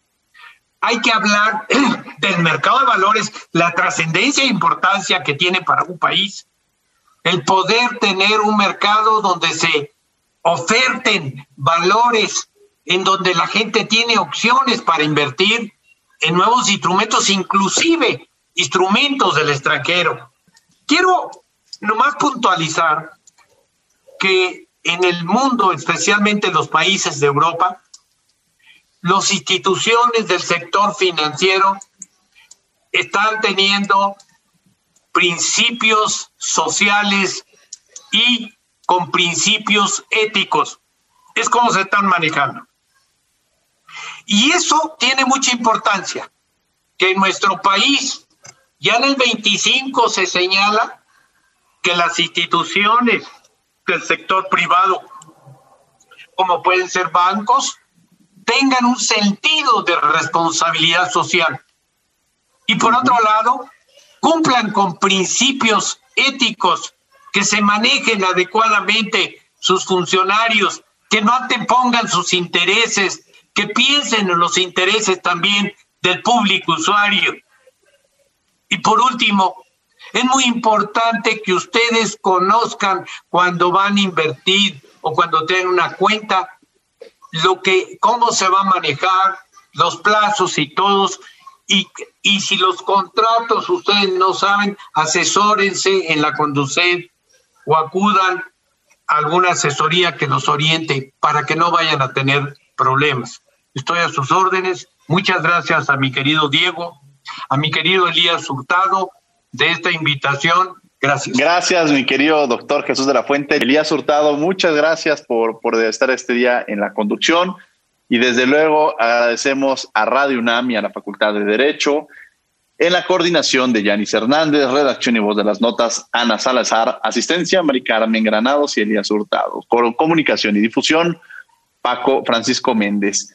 [0.80, 1.66] hay que hablar
[2.18, 6.48] del mercado de valores, la trascendencia e importancia que tiene para un país,
[7.22, 9.94] el poder tener un mercado donde se
[10.40, 12.48] oferten valores,
[12.86, 15.74] en donde la gente tiene opciones para invertir
[16.20, 20.32] en nuevos instrumentos, inclusive instrumentos del extranjero.
[20.86, 21.30] Quiero
[21.80, 23.10] nomás puntualizar
[24.18, 27.82] que en el mundo, especialmente en los países de Europa,
[29.02, 31.76] las instituciones del sector financiero
[32.92, 34.16] están teniendo
[35.12, 37.44] principios sociales
[38.12, 38.54] y
[38.86, 40.80] con principios éticos.
[41.34, 42.66] Es como se están manejando.
[44.26, 46.30] Y eso tiene mucha importancia,
[46.98, 48.26] que en nuestro país
[48.80, 51.04] ya en el 25 se señala
[51.82, 53.26] que las instituciones
[53.86, 55.02] del sector privado,
[56.34, 57.78] como pueden ser bancos,
[58.44, 61.60] tengan un sentido de responsabilidad social.
[62.66, 63.70] Y por otro lado,
[64.20, 66.94] cumplan con principios éticos,
[67.32, 74.56] que se manejen adecuadamente sus funcionarios, que no antepongan sus intereses, que piensen en los
[74.58, 77.34] intereses también del público usuario.
[78.70, 79.56] Y por último,
[80.12, 86.48] es muy importante que ustedes conozcan cuando van a invertir o cuando tienen una cuenta,
[87.32, 89.38] lo que, cómo se va a manejar,
[89.72, 91.20] los plazos y todos.
[91.66, 91.88] Y,
[92.22, 97.10] y si los contratos ustedes no saben, asesórense en la Conducet
[97.66, 98.44] o acudan
[99.08, 103.42] a alguna asesoría que los oriente para que no vayan a tener problemas.
[103.74, 104.88] Estoy a sus órdenes.
[105.08, 106.99] Muchas gracias a mi querido Diego
[107.48, 109.10] a mi querido Elías Hurtado
[109.52, 110.74] de esta invitación.
[111.00, 111.36] Gracias.
[111.36, 113.56] Gracias, mi querido doctor Jesús de la Fuente.
[113.56, 117.56] Elías Hurtado, muchas gracias por, por estar este día en la conducción.
[118.08, 122.08] Y desde luego agradecemos a Radio UNAM y a la Facultad de Derecho,
[122.76, 127.62] en la coordinación de Yanis Hernández, redacción y voz de las notas, Ana Salazar, asistencia,
[127.62, 129.60] Mari Carmen Granados y Elías Hurtado.
[129.68, 131.20] Comunicación y difusión,
[131.82, 133.34] Paco Francisco Méndez.